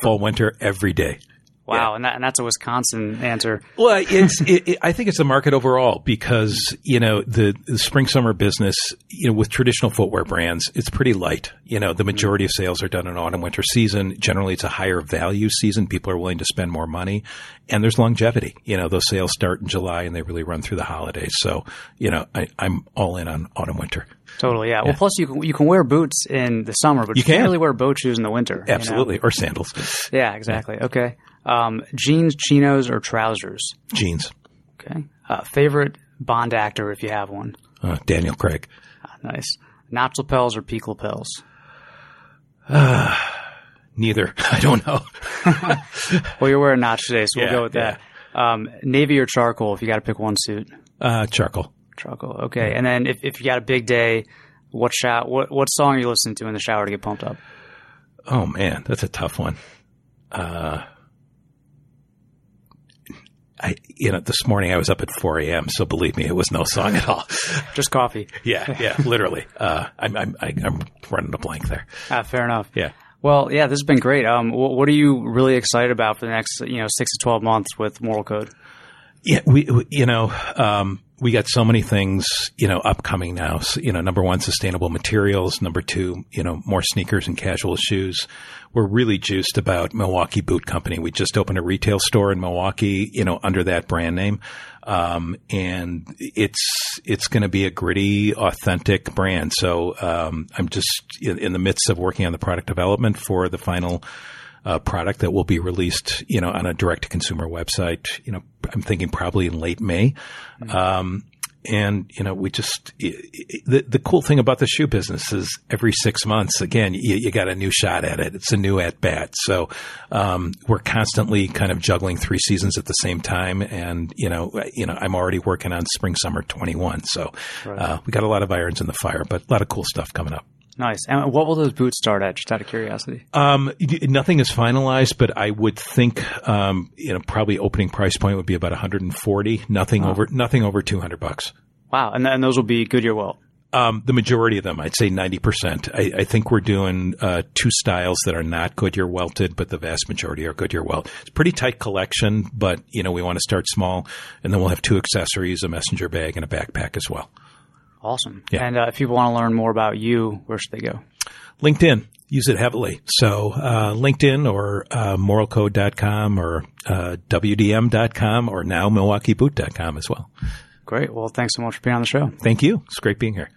[0.01, 1.19] Fall, winter, every day.
[1.65, 1.95] Wow, yeah.
[1.95, 3.61] and, that, and that's a Wisconsin answer.
[3.75, 7.79] Well, it's it, it, I think it's the market overall because you know the, the,
[7.79, 8.75] spring summer business
[9.09, 11.51] you know with traditional footwear brands it's pretty light.
[11.65, 12.07] You know the mm-hmm.
[12.07, 14.15] majority of sales are done in autumn winter season.
[14.19, 15.87] Generally, it's a higher value season.
[15.87, 17.23] People are willing to spend more money,
[17.67, 18.55] and there's longevity.
[18.63, 21.33] You know those sales start in July and they really run through the holidays.
[21.37, 21.65] So
[21.97, 24.05] you know I, I'm all in on autumn winter.
[24.37, 24.81] Totally, yeah.
[24.81, 24.89] yeah.
[24.89, 27.43] Well, plus you can you can wear boots in the summer, but you, you can't
[27.43, 28.63] really wear boat shoes in the winter.
[28.67, 29.27] Absolutely, you know?
[29.27, 29.73] or sandals.
[30.11, 30.77] Yeah, exactly.
[30.79, 31.15] Okay.
[31.45, 33.73] Um, jeans, chinos, or trousers?
[33.93, 34.31] Jeans.
[34.79, 35.05] Okay.
[35.29, 37.55] Uh, favorite Bond actor, if you have one?
[37.81, 38.67] Uh, Daniel Craig.
[39.03, 39.57] Ah, nice.
[39.91, 41.43] Notch lapels or peak lapels?
[42.67, 43.15] Uh,
[43.97, 44.33] neither.
[44.51, 45.01] I don't know.
[46.39, 47.99] well, you're wearing notch today, so we'll go with that.
[48.33, 50.69] Um, navy or charcoal, if you got to pick one suit?
[50.99, 51.71] Uh, charcoal.
[51.97, 52.41] Charcoal.
[52.45, 52.73] Okay.
[52.75, 54.25] And then if, if you got a big day,
[54.71, 57.23] what, shower, what, what song are you listening to in the shower to get pumped
[57.23, 57.37] up?
[58.27, 59.55] Oh, man, that's a tough one.
[60.31, 60.83] Uh,
[63.59, 65.67] I, you know, this morning I was up at 4 a.m.
[65.69, 67.25] So believe me, it was no song at all.
[67.73, 68.27] Just coffee.
[68.43, 69.45] yeah, yeah, literally.
[69.57, 71.87] Uh, I'm, I'm, I'm running a blank there.
[72.09, 72.69] Ah, fair enough.
[72.75, 72.91] Yeah.
[73.21, 74.25] Well, yeah, this has been great.
[74.25, 77.41] Um, what are you really excited about for the next, you know, six to 12
[77.41, 78.51] months with Moral Code?
[79.23, 82.25] Yeah, we, we you know, um, we got so many things,
[82.57, 83.59] you know, upcoming now.
[83.59, 85.61] So, you know, number one, sustainable materials.
[85.61, 88.27] Number two, you know, more sneakers and casual shoes.
[88.73, 90.99] We're really juiced about Milwaukee Boot Company.
[90.99, 94.41] We just opened a retail store in Milwaukee, you know, under that brand name.
[94.83, 99.53] Um, and it's, it's going to be a gritty, authentic brand.
[99.53, 103.47] So, um, I'm just in, in the midst of working on the product development for
[103.47, 104.03] the final,
[104.65, 108.05] uh, product that will be released, you know, on a direct to consumer website.
[108.25, 108.43] You know,
[108.73, 110.15] I'm thinking probably in late May.
[110.61, 110.75] Mm-hmm.
[110.75, 111.23] Um,
[111.67, 115.91] and you know, we just the the cool thing about the shoe business is every
[115.91, 118.35] six months, again, you, you got a new shot at it.
[118.35, 119.33] It's a new at bat.
[119.33, 119.69] So
[120.11, 124.51] um, we're constantly kind of juggling three seasons at the same time, and you know,
[124.73, 127.03] you know, I'm already working on spring summer 21.
[127.05, 127.33] So
[127.65, 127.79] right.
[127.79, 129.85] uh, we got a lot of irons in the fire, but a lot of cool
[129.85, 130.45] stuff coming up.
[130.77, 131.05] Nice.
[131.07, 132.35] And what will those boots start at?
[132.35, 133.25] Just out of curiosity.
[133.33, 138.35] Um, nothing is finalized, but I would think, um, you know, probably opening price point
[138.35, 139.61] would be about 140.
[139.69, 140.11] Nothing wow.
[140.11, 141.53] over, nothing over 200 bucks.
[141.91, 142.11] Wow.
[142.11, 143.37] And, and those will be Goodyear welt.
[143.71, 145.89] Um, the majority of them, I'd say 90%.
[145.93, 149.77] I, I think we're doing uh, two styles that are not Goodyear welted, but the
[149.77, 151.09] vast majority are Goodyear welt.
[151.21, 154.07] It's a pretty tight collection, but, you know, we want to start small,
[154.43, 157.29] and then we'll have two accessories, a messenger bag, and a backpack as well.
[158.05, 158.43] Awesome.
[158.51, 158.63] Yeah.
[158.65, 160.99] And uh, if people want to learn more about you, where should they go?
[161.61, 162.05] LinkedIn.
[162.27, 163.01] Use it heavily.
[163.05, 170.31] So uh, LinkedIn or uh, moralcode.com or uh, WDM.com or now MilwaukeeBoot.com as well.
[170.85, 171.13] Great.
[171.13, 172.31] Well, thanks so much for being on the show.
[172.41, 172.81] Thank you.
[172.85, 173.49] It's great being here.